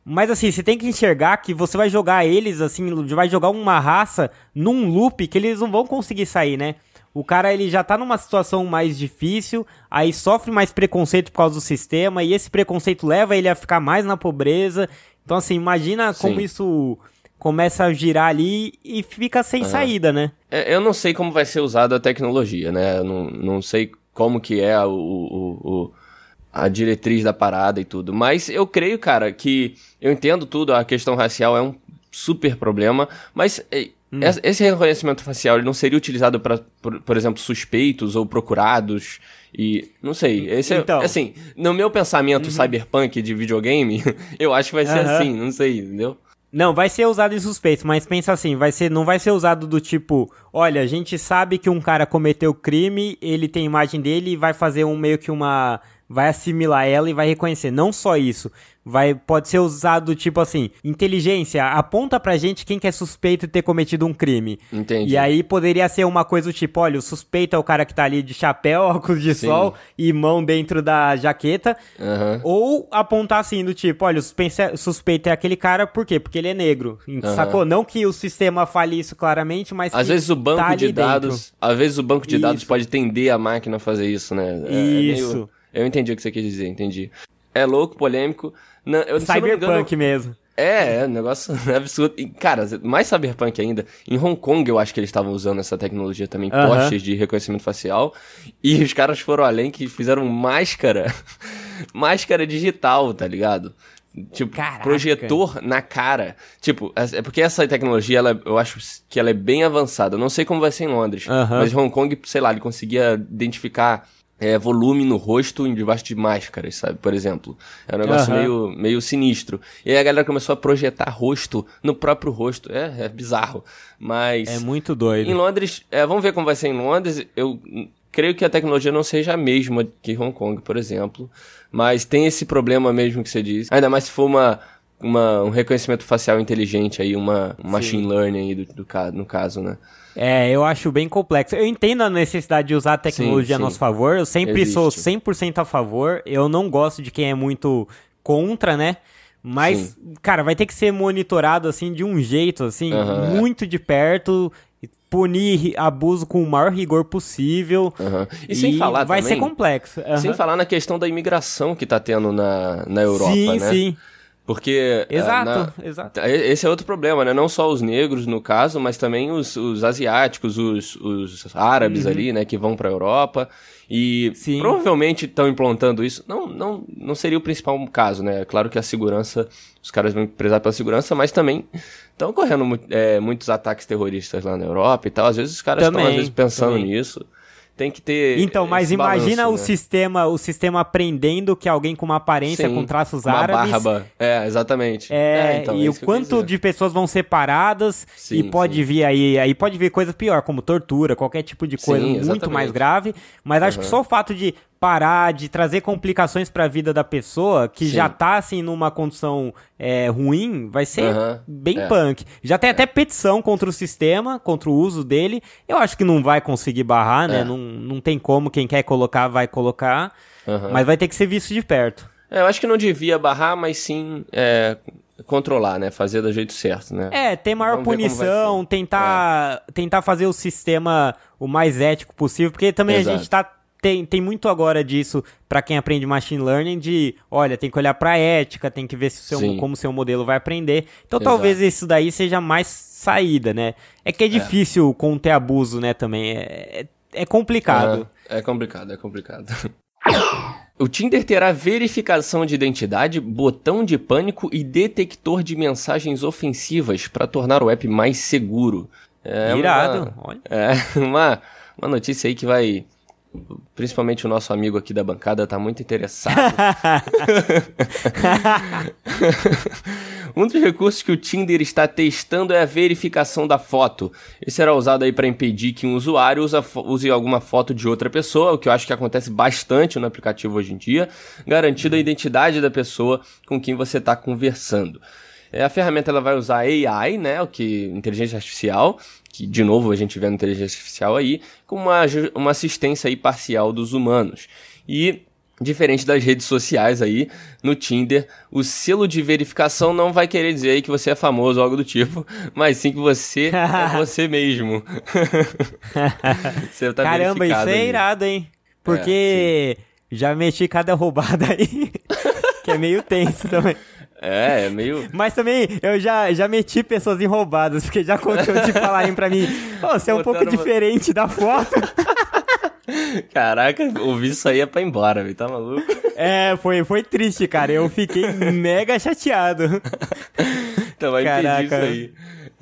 Mas 0.04 0.30
assim, 0.30 0.50
você 0.50 0.62
tem 0.62 0.76
que 0.76 0.86
enxergar 0.86 1.36
que 1.36 1.54
você 1.54 1.76
vai 1.76 1.88
jogar 1.88 2.26
eles, 2.26 2.60
assim, 2.60 2.88
vai 3.06 3.28
jogar 3.28 3.50
uma 3.50 3.78
raça 3.78 4.30
num 4.54 4.88
loop 4.88 5.26
que 5.26 5.38
eles 5.38 5.60
não 5.60 5.70
vão 5.70 5.86
conseguir 5.86 6.26
sair, 6.26 6.56
né? 6.56 6.76
O 7.14 7.22
cara 7.22 7.52
ele 7.52 7.68
já 7.68 7.84
tá 7.84 7.98
numa 7.98 8.16
situação 8.16 8.64
mais 8.64 8.98
difícil, 8.98 9.66
aí 9.90 10.12
sofre 10.12 10.50
mais 10.50 10.72
preconceito 10.72 11.30
por 11.30 11.36
causa 11.36 11.54
do 11.54 11.60
sistema, 11.60 12.24
e 12.24 12.32
esse 12.32 12.50
preconceito 12.50 13.06
leva 13.06 13.36
ele 13.36 13.48
a 13.48 13.54
ficar 13.54 13.80
mais 13.80 14.04
na 14.04 14.16
pobreza. 14.16 14.88
Então, 15.24 15.36
assim, 15.36 15.54
imagina 15.54 16.12
Sim. 16.12 16.20
como 16.20 16.40
isso 16.40 16.98
começa 17.38 17.84
a 17.84 17.92
girar 17.92 18.28
ali 18.28 18.72
e 18.84 19.02
fica 19.02 19.42
sem 19.42 19.62
uhum. 19.62 19.68
saída, 19.68 20.12
né? 20.12 20.32
É, 20.50 20.74
eu 20.74 20.80
não 20.80 20.92
sei 20.92 21.12
como 21.12 21.30
vai 21.30 21.44
ser 21.44 21.60
usada 21.60 21.96
a 21.96 22.00
tecnologia, 22.00 22.72
né? 22.72 22.98
Eu 22.98 23.04
não, 23.04 23.30
não 23.30 23.62
sei 23.62 23.92
como 24.12 24.40
que 24.40 24.60
é 24.60 24.78
o, 24.84 24.90
o, 24.90 25.60
o, 25.62 25.92
a 26.52 26.68
diretriz 26.68 27.24
da 27.24 27.32
parada 27.32 27.80
e 27.80 27.84
tudo. 27.84 28.12
Mas 28.12 28.48
eu 28.48 28.66
creio, 28.66 28.98
cara, 28.98 29.32
que 29.32 29.74
eu 30.00 30.12
entendo 30.12 30.46
tudo, 30.46 30.74
a 30.74 30.84
questão 30.84 31.14
racial 31.14 31.56
é 31.56 31.62
um 31.62 31.74
super 32.10 32.56
problema, 32.56 33.08
mas 33.34 33.64
hum. 34.12 34.20
esse 34.42 34.62
reconhecimento 34.62 35.24
facial 35.24 35.56
ele 35.56 35.64
não 35.64 35.72
seria 35.72 35.96
utilizado 35.96 36.38
para, 36.38 36.60
por, 36.82 37.00
por, 37.00 37.16
exemplo, 37.16 37.40
suspeitos 37.40 38.14
ou 38.14 38.26
procurados 38.26 39.18
e 39.56 39.90
não 40.02 40.12
sei. 40.12 40.48
Esse 40.50 40.74
é, 40.74 40.78
então. 40.78 41.00
é, 41.00 41.06
assim, 41.06 41.32
no 41.56 41.72
meu 41.72 41.90
pensamento 41.90 42.46
uhum. 42.46 42.50
cyberpunk 42.50 43.22
de 43.22 43.34
videogame, 43.34 44.02
eu 44.38 44.52
acho 44.52 44.68
que 44.68 44.74
vai 44.74 44.86
ser 44.86 45.06
uhum. 45.06 45.16
assim, 45.16 45.34
não 45.34 45.50
sei, 45.50 45.78
entendeu? 45.78 46.18
Não, 46.52 46.74
vai 46.74 46.90
ser 46.90 47.06
usado 47.06 47.34
em 47.34 47.40
suspeito, 47.40 47.86
mas 47.86 48.04
pensa 48.04 48.30
assim, 48.30 48.56
vai 48.56 48.70
ser, 48.70 48.90
não 48.90 49.06
vai 49.06 49.18
ser 49.18 49.30
usado 49.30 49.66
do 49.66 49.80
tipo, 49.80 50.30
olha, 50.52 50.82
a 50.82 50.86
gente 50.86 51.18
sabe 51.18 51.56
que 51.56 51.70
um 51.70 51.80
cara 51.80 52.04
cometeu 52.04 52.52
crime, 52.52 53.16
ele 53.22 53.48
tem 53.48 53.64
imagem 53.64 54.02
dele 54.02 54.32
e 54.32 54.36
vai 54.36 54.52
fazer 54.52 54.84
um 54.84 54.94
meio 54.94 55.16
que 55.16 55.30
uma 55.30 55.80
vai 56.06 56.28
assimilar 56.28 56.86
ela 56.86 57.08
e 57.08 57.14
vai 57.14 57.26
reconhecer. 57.26 57.70
Não 57.70 57.90
só 57.90 58.18
isso, 58.18 58.52
vai 58.84 59.14
pode 59.14 59.48
ser 59.48 59.58
usado 59.58 60.14
tipo 60.14 60.40
assim, 60.40 60.70
inteligência, 60.82 61.64
aponta 61.66 62.18
pra 62.18 62.36
gente 62.36 62.64
quem 62.66 62.78
que 62.78 62.86
é 62.86 62.92
suspeito 62.92 63.46
de 63.46 63.52
ter 63.52 63.62
cometido 63.62 64.06
um 64.06 64.12
crime. 64.14 64.58
Entendi. 64.72 65.12
E 65.12 65.16
aí 65.16 65.42
poderia 65.42 65.88
ser 65.88 66.04
uma 66.04 66.24
coisa 66.24 66.50
do 66.50 66.52
tipo, 66.52 66.80
olha, 66.80 66.98
o 66.98 67.02
suspeito 67.02 67.54
é 67.54 67.58
o 67.58 67.62
cara 67.64 67.84
que 67.84 67.94
tá 67.94 68.04
ali 68.04 68.22
de 68.22 68.34
chapéu, 68.34 68.82
óculos 69.02 69.22
de 69.22 69.34
Sim. 69.34 69.46
sol 69.46 69.74
e 69.96 70.12
mão 70.12 70.44
dentro 70.44 70.82
da 70.82 71.16
jaqueta. 71.16 71.76
Uhum. 71.98 72.40
Ou 72.42 72.88
apontar 72.90 73.40
assim, 73.40 73.64
do 73.64 73.74
tipo, 73.74 74.04
olha, 74.04 74.20
o 74.20 74.76
suspeito 74.76 75.28
é 75.28 75.32
aquele 75.32 75.56
cara, 75.56 75.86
por 75.86 76.04
quê? 76.04 76.18
Porque 76.18 76.38
ele 76.38 76.48
é 76.48 76.54
negro. 76.54 76.98
Uhum. 77.06 77.20
Sacou? 77.34 77.64
Não 77.64 77.84
que 77.84 78.04
o 78.06 78.12
sistema 78.12 78.66
fale 78.66 78.98
isso 78.98 79.14
claramente, 79.14 79.74
mas 79.74 79.94
Às 79.94 80.08
vezes 80.08 80.28
o 80.28 80.36
banco 80.36 80.58
tá 80.60 80.74
de 80.74 80.92
dados, 80.92 81.36
dentro. 81.36 81.56
às 81.60 81.78
vezes 81.78 81.98
o 81.98 82.02
banco 82.02 82.26
de 82.26 82.36
isso. 82.36 82.42
dados 82.42 82.64
pode 82.64 82.86
tender 82.88 83.32
a 83.32 83.38
máquina 83.38 83.76
a 83.76 83.80
fazer 83.80 84.08
isso, 84.08 84.34
né? 84.34 84.62
É, 84.66 84.80
isso. 84.80 85.30
É 85.30 85.34
meio... 85.34 85.50
Eu 85.72 85.86
entendi 85.86 86.12
o 86.12 86.16
que 86.16 86.20
você 86.20 86.30
quis 86.30 86.42
dizer, 86.42 86.66
entendi. 86.68 87.10
É 87.54 87.66
louco, 87.66 87.96
polêmico. 87.96 88.52
Não, 88.84 89.00
eu, 89.00 89.20
Cyberpunk 89.20 89.94
mesmo. 89.96 90.36
É, 90.56 91.00
é, 91.00 91.04
um 91.06 91.08
negócio 91.08 91.54
absurdo. 91.74 92.14
E, 92.16 92.26
cara, 92.26 92.68
mais 92.82 93.06
cyberpunk 93.06 93.60
ainda. 93.60 93.86
Em 94.06 94.18
Hong 94.18 94.36
Kong 94.36 94.68
eu 94.68 94.78
acho 94.78 94.92
que 94.92 95.00
eles 95.00 95.08
estavam 95.08 95.32
usando 95.32 95.60
essa 95.60 95.78
tecnologia 95.78 96.28
também, 96.28 96.50
uh 96.50 96.52
-huh. 96.52 96.68
postes 96.68 97.02
de 97.02 97.14
reconhecimento 97.14 97.62
facial. 97.62 98.14
E 98.62 98.82
os 98.82 98.92
caras 98.92 99.20
foram 99.20 99.44
além 99.44 99.70
que 99.70 99.88
fizeram 99.88 100.26
máscara. 100.26 101.12
máscara 101.92 102.46
digital, 102.46 103.14
tá 103.14 103.26
ligado? 103.26 103.74
Tipo, 104.30 104.54
Caraca. 104.54 104.82
projetor 104.82 105.62
na 105.62 105.80
cara. 105.80 106.36
Tipo, 106.60 106.92
é, 106.94 107.18
é 107.18 107.22
porque 107.22 107.40
essa 107.40 107.66
tecnologia, 107.66 108.18
ela, 108.18 108.38
eu 108.44 108.58
acho 108.58 108.78
que 109.08 109.18
ela 109.18 109.30
é 109.30 109.34
bem 109.34 109.64
avançada. 109.64 110.16
Eu 110.16 110.20
não 110.20 110.28
sei 110.28 110.44
como 110.44 110.60
vai 110.60 110.70
ser 110.70 110.84
em 110.84 110.88
Londres. 110.88 111.26
Uh 111.26 111.30
-huh. 111.30 111.48
Mas 111.48 111.72
em 111.72 111.76
Hong 111.76 111.90
Kong, 111.90 112.18
sei 112.24 112.42
lá, 112.42 112.50
ele 112.50 112.60
conseguia 112.60 113.14
identificar 113.14 114.06
é, 114.38 114.58
volume 114.58 115.04
no 115.04 115.16
rosto 115.16 115.66
em 115.66 115.74
debaixo 115.74 116.04
de 116.04 116.14
máscaras, 116.14 116.74
sabe? 116.74 116.98
Por 116.98 117.14
exemplo. 117.14 117.56
É 117.86 117.94
um 117.94 117.98
negócio 117.98 118.32
uhum. 118.32 118.38
meio, 118.40 118.68
meio 118.76 119.00
sinistro. 119.00 119.60
E 119.86 119.92
aí 119.92 119.98
a 119.98 120.02
galera 120.02 120.24
começou 120.24 120.52
a 120.52 120.56
projetar 120.56 121.10
rosto 121.10 121.64
no 121.82 121.94
próprio 121.94 122.32
rosto. 122.32 122.70
É, 122.72 123.04
é 123.04 123.08
bizarro. 123.08 123.64
Mas. 123.98 124.48
É 124.48 124.58
muito 124.58 124.94
doido. 124.94 125.30
Em 125.30 125.34
Londres, 125.34 125.84
é, 125.90 126.04
vamos 126.04 126.22
ver 126.22 126.32
como 126.32 126.46
vai 126.46 126.56
ser 126.56 126.68
em 126.68 126.76
Londres. 126.76 127.24
Eu 127.36 127.60
creio 128.10 128.34
que 128.34 128.44
a 128.44 128.50
tecnologia 128.50 128.90
não 128.90 129.02
seja 129.02 129.32
a 129.32 129.36
mesma 129.36 129.86
que 130.02 130.16
Hong 130.16 130.32
Kong, 130.32 130.60
por 130.60 130.76
exemplo. 130.76 131.30
Mas 131.70 132.04
tem 132.04 132.26
esse 132.26 132.44
problema 132.44 132.92
mesmo 132.92 133.22
que 133.22 133.30
você 133.30 133.42
disse. 133.42 133.72
Ainda 133.72 133.88
mais 133.88 134.04
se 134.04 134.10
for 134.10 134.26
uma. 134.26 134.60
Uma, 135.02 135.42
um 135.42 135.50
reconhecimento 135.50 136.04
facial 136.04 136.38
inteligente 136.38 137.02
aí, 137.02 137.16
uma 137.16 137.56
um 137.62 137.68
machine 137.68 138.06
learning 138.06 138.38
aí 138.38 138.54
do, 138.54 138.72
do, 138.72 138.86
no 139.12 139.26
caso, 139.26 139.60
né? 139.60 139.76
É, 140.14 140.50
eu 140.50 140.64
acho 140.64 140.92
bem 140.92 141.08
complexo. 141.08 141.56
Eu 141.56 141.66
entendo 141.66 142.02
a 142.02 142.10
necessidade 142.10 142.68
de 142.68 142.74
usar 142.74 142.94
a 142.94 142.98
tecnologia 142.98 143.56
sim, 143.56 143.58
sim. 143.58 143.62
a 143.62 143.64
nosso 143.64 143.78
favor. 143.78 144.16
Eu 144.16 144.26
sempre 144.26 144.60
Existe. 144.60 144.74
sou 144.74 144.88
100% 144.88 145.58
a 145.58 145.64
favor. 145.64 146.22
Eu 146.26 146.48
não 146.48 146.68
gosto 146.68 147.02
de 147.02 147.10
quem 147.10 147.30
é 147.30 147.34
muito 147.34 147.88
contra, 148.22 148.76
né? 148.76 148.98
Mas, 149.42 149.78
sim. 149.78 150.14
cara, 150.22 150.42
vai 150.42 150.54
ter 150.54 150.66
que 150.66 150.74
ser 150.74 150.92
monitorado 150.92 151.68
assim 151.68 151.92
de 151.92 152.04
um 152.04 152.20
jeito, 152.20 152.64
assim, 152.64 152.92
uhum, 152.92 153.36
muito 153.36 153.66
de 153.66 153.78
perto. 153.78 154.52
punir 155.10 155.74
abuso 155.76 156.24
com 156.24 156.42
o 156.42 156.48
maior 156.48 156.72
rigor 156.72 157.04
possível. 157.04 157.92
Uhum. 157.98 158.26
E, 158.48 158.52
e, 158.52 158.56
sem 158.56 158.78
falar 158.78 159.04
vai 159.04 159.20
também, 159.20 159.34
ser 159.34 159.40
complexo. 159.40 160.00
Uhum. 160.00 160.16
Sem 160.18 160.34
falar 160.34 160.56
na 160.56 160.64
questão 160.64 160.98
da 160.98 161.08
imigração 161.08 161.74
que 161.74 161.84
tá 161.84 161.98
tendo 161.98 162.32
na, 162.32 162.84
na 162.86 163.02
Europa, 163.02 163.34
sim, 163.34 163.58
né? 163.58 163.58
Sim, 163.58 163.70
sim. 163.70 163.96
Porque. 164.44 165.06
Eh, 165.08 165.16
exato, 165.16 165.72
na, 165.78 165.88
exato. 165.88 166.20
Esse 166.20 166.66
é 166.66 166.68
outro 166.68 166.84
problema, 166.84 167.24
né? 167.24 167.32
Não 167.32 167.48
só 167.48 167.70
os 167.70 167.80
negros, 167.80 168.26
no 168.26 168.40
caso, 168.40 168.80
mas 168.80 168.96
também 168.96 169.30
os, 169.30 169.56
os 169.56 169.84
asiáticos, 169.84 170.58
os, 170.58 170.96
os 170.96 171.54
árabes 171.54 172.04
uhum. 172.04 172.10
ali, 172.10 172.32
né? 172.32 172.44
Que 172.44 172.58
vão 172.58 172.74
pra 172.74 172.90
Europa. 172.90 173.48
E 173.88 174.32
Sim. 174.34 174.58
provavelmente 174.58 175.26
estão 175.26 175.46
implantando 175.46 176.02
isso. 176.02 176.24
Não, 176.26 176.46
não, 176.46 176.84
não 176.96 177.14
seria 177.14 177.38
o 177.38 177.40
principal 177.40 177.78
caso, 177.88 178.22
né? 178.22 178.44
Claro 178.44 178.68
que 178.68 178.78
a 178.78 178.82
segurança, 178.82 179.48
os 179.82 179.90
caras 179.90 180.12
vão 180.12 180.26
prezar 180.26 180.60
pela 180.60 180.72
segurança, 180.72 181.14
mas 181.14 181.30
também 181.30 181.64
estão 182.10 182.30
ocorrendo 182.30 182.80
é, 182.90 183.20
muitos 183.20 183.48
ataques 183.48 183.86
terroristas 183.86 184.44
lá 184.44 184.56
na 184.56 184.64
Europa 184.64 185.06
e 185.06 185.10
tal. 185.10 185.26
Às 185.26 185.36
vezes 185.36 185.54
os 185.54 185.62
caras 185.62 185.86
estão, 185.86 186.04
às 186.04 186.14
vezes, 186.14 186.30
pensando 186.30 186.72
também. 186.72 186.86
nisso 186.86 187.24
tem 187.76 187.90
que 187.90 188.00
ter. 188.00 188.38
Então, 188.38 188.66
mas 188.66 188.90
imagina 188.90 189.44
balanço, 189.44 189.48
o 189.48 189.58
né? 189.58 189.66
sistema, 189.66 190.26
o 190.26 190.38
sistema 190.38 190.80
aprendendo 190.80 191.56
que 191.56 191.68
alguém 191.68 191.96
com 191.96 192.04
uma 192.04 192.16
aparência 192.16 192.68
Sim, 192.68 192.74
com 192.74 192.84
traços 192.84 193.24
uma 193.24 193.34
árabes. 193.34 193.70
Barba. 193.72 194.06
É, 194.18 194.46
exatamente. 194.46 195.12
É, 195.12 195.56
é 195.56 195.58
então, 195.62 195.76
e 195.76 195.86
é 195.86 195.90
o 195.90 195.94
quanto 195.94 196.42
de 196.42 196.58
pessoas 196.58 196.92
vão 196.92 197.06
ser 197.06 197.24
paradas 197.24 198.06
sim, 198.16 198.36
e 198.36 198.42
pode 198.42 198.76
sim. 198.76 198.84
vir 198.84 199.04
aí, 199.04 199.38
aí 199.38 199.54
pode 199.54 199.78
vir 199.78 199.90
coisa 199.90 200.12
pior, 200.12 200.42
como 200.42 200.60
tortura, 200.60 201.16
qualquer 201.16 201.42
tipo 201.42 201.66
de 201.66 201.76
coisa 201.76 202.04
sim, 202.04 202.20
muito 202.20 202.50
mais 202.50 202.70
grave. 202.70 203.14
Mas 203.42 203.62
acho 203.62 203.78
uhum. 203.78 203.84
que 203.84 203.90
só 203.90 204.00
o 204.00 204.04
fato 204.04 204.34
de 204.34 204.54
parar 204.82 205.32
de 205.32 205.48
trazer 205.48 205.80
complicações 205.80 206.50
para 206.50 206.64
a 206.64 206.68
vida 206.68 206.92
da 206.92 207.04
pessoa 207.04 207.68
que 207.68 207.84
Sim. 207.84 207.92
já 207.92 208.08
tá 208.08 208.34
assim 208.34 208.62
numa 208.62 208.90
condição 208.90 209.54
é, 209.78 210.08
ruim, 210.08 210.68
vai 210.68 210.84
ser 210.84 211.14
uhum. 211.14 211.38
bem 211.46 211.78
é. 211.78 211.86
punk. 211.86 212.24
Já 212.42 212.58
tem 212.58 212.68
até 212.68 212.84
petição 212.84 213.40
contra 213.40 213.68
o 213.68 213.72
sistema, 213.72 214.40
contra 214.40 214.68
o 214.68 214.74
uso 214.74 215.04
dele. 215.04 215.40
Eu 215.68 215.76
acho 215.76 215.96
que 215.96 216.02
não 216.02 216.20
vai 216.20 216.40
conseguir 216.40 216.82
barrar, 216.82 217.28
né? 217.28 217.42
É. 217.42 217.44
Não, 217.44 217.56
não 217.56 218.00
tem 218.00 218.18
como, 218.18 218.50
quem 218.50 218.66
quer 218.66 218.82
colocar 218.82 219.28
vai 219.28 219.46
colocar, 219.46 220.12
uhum. 220.44 220.72
mas 220.72 220.84
vai 220.84 220.96
ter 220.96 221.06
que 221.06 221.14
ser 221.14 221.26
visto 221.26 221.54
de 221.54 221.62
perto. 221.62 222.10
É, 222.28 222.40
eu 222.40 222.46
acho 222.46 222.60
que 222.60 222.66
não 222.66 222.76
devia 222.76 223.20
barrar, 223.20 223.56
mas 223.56 223.78
sim 223.78 224.24
é, 224.32 224.78
controlar, 225.28 225.78
né? 225.78 225.92
Fazer 225.92 226.22
do 226.22 226.32
jeito 226.32 226.52
certo, 226.52 226.92
né? 226.92 227.08
É, 227.12 227.36
ter 227.36 227.54
maior 227.54 227.76
Vamos 227.76 227.84
punição, 227.84 228.64
tentar, 228.64 229.62
é. 229.68 229.72
tentar 229.72 230.02
fazer 230.02 230.26
o 230.26 230.32
sistema 230.32 231.14
o 231.38 231.46
mais 231.46 231.80
ético 231.80 232.12
possível, 232.12 232.50
porque 232.50 232.72
também 232.72 232.96
Exato. 232.96 233.14
a 233.14 233.18
gente 233.18 233.30
tá 233.30 233.48
tem, 233.82 234.06
tem 234.06 234.20
muito 234.20 234.48
agora 234.48 234.84
disso 234.84 235.24
para 235.48 235.60
quem 235.60 235.76
aprende 235.76 236.06
machine 236.06 236.40
learning 236.40 236.78
de, 236.78 237.16
olha, 237.28 237.58
tem 237.58 237.68
que 237.68 237.76
olhar 237.76 237.92
para 237.94 238.16
ética, 238.16 238.70
tem 238.70 238.86
que 238.86 238.94
ver 238.94 239.10
se 239.10 239.20
o 239.20 239.38
seu, 239.38 239.56
como 239.56 239.74
o 239.74 239.76
seu 239.76 239.92
modelo 239.92 240.24
vai 240.24 240.36
aprender. 240.36 240.86
Então 241.04 241.18
Exato. 241.18 241.24
talvez 241.24 241.60
isso 241.60 241.84
daí 241.84 242.12
seja 242.12 242.40
mais 242.40 242.68
saída, 242.68 243.52
né? 243.52 243.74
É 244.04 244.12
que 244.12 244.22
é, 244.22 244.26
é. 244.28 244.30
difícil 244.30 244.88
é. 244.88 244.94
conter 244.94 245.32
abuso, 245.32 245.80
né, 245.80 245.92
também. 245.92 246.30
É, 246.30 246.86
é, 247.12 247.22
é 247.22 247.26
complicado. 247.26 248.08
É, 248.28 248.38
é 248.38 248.42
complicado, 248.42 248.92
é 248.92 248.96
complicado. 248.96 249.52
O 250.78 250.88
Tinder 250.88 251.24
terá 251.24 251.50
verificação 251.50 252.46
de 252.46 252.54
identidade, 252.54 253.20
botão 253.20 253.84
de 253.84 253.98
pânico 253.98 254.48
e 254.52 254.62
detector 254.62 255.42
de 255.42 255.56
mensagens 255.56 256.22
ofensivas 256.22 257.08
para 257.08 257.26
tornar 257.26 257.64
o 257.64 257.70
app 257.70 257.86
mais 257.88 258.18
seguro. 258.18 258.88
É 259.24 259.56
Irado, 259.56 260.02
uma, 260.02 260.14
olha. 260.18 260.40
É 260.48 260.72
uma, 260.98 261.42
uma 261.76 261.88
notícia 261.88 262.28
aí 262.28 262.34
que 262.34 262.46
vai 262.46 262.84
Principalmente 263.74 264.26
o 264.26 264.28
nosso 264.28 264.52
amigo 264.52 264.76
aqui 264.76 264.92
da 264.92 265.02
bancada 265.02 265.46
tá 265.46 265.58
muito 265.58 265.80
interessado. 265.80 266.36
um 270.36 270.46
dos 270.46 270.60
recursos 270.60 271.02
que 271.02 271.10
o 271.10 271.16
Tinder 271.16 271.62
está 271.62 271.88
testando 271.88 272.52
é 272.52 272.60
a 272.60 272.66
verificação 272.66 273.46
da 273.46 273.58
foto. 273.58 274.12
Esse 274.40 274.56
será 274.56 274.74
usado 274.74 275.04
aí 275.04 275.12
para 275.12 275.26
impedir 275.26 275.72
que 275.72 275.86
um 275.86 275.94
usuário 275.94 276.44
use 276.84 277.10
alguma 277.10 277.40
foto 277.40 277.74
de 277.74 277.88
outra 277.88 278.10
pessoa, 278.10 278.52
o 278.52 278.58
que 278.58 278.68
eu 278.68 278.72
acho 278.72 278.86
que 278.86 278.92
acontece 278.92 279.30
bastante 279.30 279.98
no 279.98 280.06
aplicativo 280.06 280.56
hoje 280.56 280.74
em 280.74 280.76
dia, 280.76 281.08
garantindo 281.46 281.96
a 281.96 281.98
identidade 281.98 282.60
da 282.60 282.70
pessoa 282.70 283.22
com 283.46 283.58
quem 283.58 283.74
você 283.74 283.96
está 283.96 284.14
conversando. 284.14 285.00
É, 285.52 285.62
a 285.62 285.68
ferramenta 285.68 286.10
ela 286.10 286.20
vai 286.20 286.34
usar 286.34 286.60
AI, 286.60 287.18
né, 287.18 287.42
o 287.42 287.46
que 287.46 287.84
inteligência 287.94 288.36
artificial, 288.36 288.98
que 289.30 289.46
de 289.46 289.62
novo 289.62 289.92
a 289.92 289.96
gente 289.96 290.18
vê 290.18 290.28
na 290.28 290.34
inteligência 290.34 290.76
artificial 290.76 291.16
aí, 291.16 291.40
com 291.66 291.76
uma, 291.76 292.00
uma 292.34 292.50
assistência 292.50 293.08
aí 293.08 293.16
parcial 293.16 293.72
dos 293.72 293.92
humanos. 293.92 294.48
E 294.88 295.22
Diferente 295.62 296.04
das 296.04 296.24
redes 296.24 296.44
sociais 296.46 297.00
aí, 297.00 297.28
no 297.62 297.74
Tinder, 297.74 298.26
o 298.50 298.64
selo 298.64 299.06
de 299.06 299.22
verificação 299.22 299.94
não 299.94 300.12
vai 300.12 300.26
querer 300.26 300.52
dizer 300.52 300.70
aí 300.70 300.82
que 300.82 300.90
você 300.90 301.10
é 301.10 301.14
famoso 301.14 301.60
ou 301.60 301.64
algo 301.64 301.76
do 301.76 301.84
tipo, 301.84 302.26
mas 302.54 302.78
sim 302.78 302.90
que 302.90 302.98
você 302.98 303.50
é 303.52 303.88
você 303.96 304.26
mesmo. 304.26 304.82
você 306.72 306.92
tá 306.92 307.04
Caramba, 307.04 307.46
isso 307.46 307.68
é 307.68 307.86
irado, 307.86 308.24
hein? 308.24 308.48
Porque 308.82 309.76
é, 309.78 309.82
já 310.10 310.34
mexi 310.34 310.66
cada 310.66 310.94
roubada 310.94 311.46
aí, 311.52 311.92
que 312.64 312.70
é 312.70 312.78
meio 312.78 313.02
tenso 313.02 313.46
também. 313.48 313.76
É, 314.22 314.66
é 314.66 314.70
meio. 314.70 315.08
Mas 315.12 315.34
também 315.34 315.68
eu 315.82 315.98
já, 315.98 316.32
já 316.32 316.46
meti 316.46 316.82
pessoas 316.84 317.20
em 317.20 317.26
roubadas, 317.26 317.84
porque 317.84 318.04
já 318.04 318.14
aconteceu 318.14 318.54
de 318.62 318.72
falarem 318.72 319.14
pra 319.14 319.28
mim, 319.28 319.48
oh, 319.82 319.98
você 319.98 320.12
é 320.12 320.14
um 320.14 320.22
pouco 320.22 320.42
uma... 320.42 320.50
diferente 320.50 321.12
da 321.12 321.26
foto. 321.26 321.74
Caraca, 323.32 323.84
ouvir 324.00 324.30
isso 324.30 324.48
aí 324.48 324.60
é 324.60 324.66
pra 324.66 324.80
ir 324.80 324.84
embora, 324.84 325.22
velho. 325.22 325.34
Tá 325.34 325.48
maluco? 325.48 325.86
É, 326.16 326.56
foi, 326.62 326.84
foi 326.84 327.02
triste, 327.02 327.46
cara. 327.46 327.72
Eu 327.72 327.88
fiquei 327.88 328.26
mega 328.32 328.98
chateado. 328.98 329.82
Então 330.96 331.12
vai 331.12 331.22
impedir 331.22 331.64
isso 331.64 331.74
aí 331.74 332.12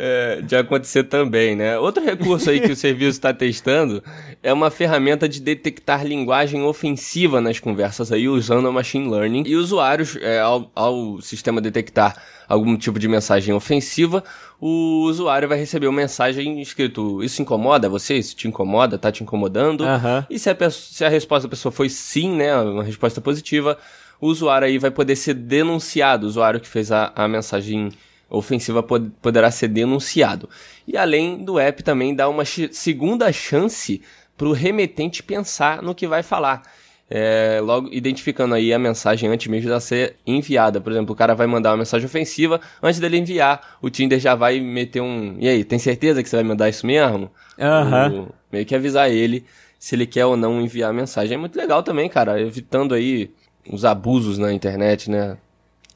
é, 0.02 0.40
de 0.40 0.56
acontecer 0.56 1.04
também, 1.04 1.54
né? 1.54 1.78
Outro 1.78 2.02
recurso 2.02 2.48
aí 2.48 2.58
que 2.58 2.72
o 2.72 2.76
serviço 2.76 3.10
está 3.10 3.34
testando 3.34 4.02
é 4.42 4.50
uma 4.50 4.70
ferramenta 4.70 5.28
de 5.28 5.40
detectar 5.40 6.06
linguagem 6.06 6.62
ofensiva 6.62 7.38
nas 7.38 7.60
conversas 7.60 8.10
aí, 8.10 8.26
usando 8.26 8.66
a 8.66 8.72
machine 8.72 9.10
learning. 9.10 9.44
E 9.46 9.56
usuários, 9.56 10.16
é, 10.16 10.40
ao, 10.40 10.70
ao 10.74 11.20
sistema 11.20 11.60
detectar 11.60 12.16
algum 12.48 12.78
tipo 12.78 12.98
de 12.98 13.06
mensagem 13.06 13.54
ofensiva, 13.54 14.24
o 14.58 15.04
usuário 15.04 15.46
vai 15.46 15.58
receber 15.58 15.86
uma 15.86 16.00
mensagem 16.00 16.62
escrito: 16.62 17.22
Isso 17.22 17.42
incomoda 17.42 17.86
você? 17.86 18.14
Isso 18.14 18.34
te 18.34 18.48
incomoda? 18.48 18.96
Tá 18.96 19.12
te 19.12 19.22
incomodando? 19.22 19.82
Uhum. 19.82 20.24
E 20.30 20.38
se 20.38 20.48
a, 20.48 20.54
pessoa, 20.54 20.94
se 20.94 21.04
a 21.04 21.10
resposta 21.10 21.46
da 21.46 21.50
pessoa 21.50 21.70
foi 21.70 21.90
sim, 21.90 22.34
né? 22.34 22.56
Uma 22.56 22.84
resposta 22.84 23.20
positiva, 23.20 23.76
o 24.18 24.28
usuário 24.28 24.66
aí 24.66 24.78
vai 24.78 24.90
poder 24.90 25.16
ser 25.16 25.34
denunciado, 25.34 26.24
o 26.24 26.28
usuário 26.28 26.58
que 26.58 26.68
fez 26.68 26.90
a, 26.90 27.12
a 27.14 27.28
mensagem 27.28 27.84
ofensiva 27.84 28.09
pod 28.82 29.10
poderá 29.20 29.50
ser 29.50 29.68
denunciado. 29.68 30.48
E 30.86 30.96
além 30.96 31.44
do 31.44 31.58
app 31.58 31.82
também 31.82 32.14
dá 32.14 32.28
uma 32.28 32.44
segunda 32.44 33.32
chance 33.32 34.00
para 34.36 34.48
o 34.48 34.52
remetente 34.52 35.22
pensar 35.22 35.82
no 35.82 35.94
que 35.94 36.06
vai 36.06 36.22
falar. 36.22 36.62
É, 37.12 37.58
logo 37.60 37.88
identificando 37.90 38.54
aí 38.54 38.72
a 38.72 38.78
mensagem 38.78 39.28
antes 39.28 39.48
mesmo 39.48 39.68
de 39.68 39.80
ser 39.80 40.16
enviada. 40.24 40.80
Por 40.80 40.92
exemplo, 40.92 41.12
o 41.12 41.16
cara 41.16 41.34
vai 41.34 41.46
mandar 41.48 41.70
uma 41.70 41.78
mensagem 41.78 42.06
ofensiva, 42.06 42.60
antes 42.80 43.00
dele 43.00 43.18
enviar, 43.18 43.78
o 43.82 43.90
Tinder 43.90 44.20
já 44.20 44.36
vai 44.36 44.60
meter 44.60 45.00
um. 45.00 45.36
E 45.40 45.48
aí, 45.48 45.64
tem 45.64 45.78
certeza 45.78 46.22
que 46.22 46.28
você 46.28 46.36
vai 46.36 46.44
mandar 46.44 46.68
isso 46.68 46.86
mesmo? 46.86 47.28
Uhum. 47.58 48.28
Meio 48.52 48.64
que 48.64 48.76
avisar 48.76 49.10
ele 49.10 49.44
se 49.76 49.96
ele 49.96 50.06
quer 50.06 50.24
ou 50.24 50.36
não 50.36 50.60
enviar 50.60 50.90
a 50.90 50.92
mensagem. 50.92 51.34
É 51.34 51.38
muito 51.38 51.56
legal 51.56 51.82
também, 51.82 52.08
cara, 52.08 52.40
evitando 52.40 52.94
aí 52.94 53.30
os 53.68 53.84
abusos 53.84 54.38
na 54.38 54.52
internet, 54.52 55.10
né? 55.10 55.36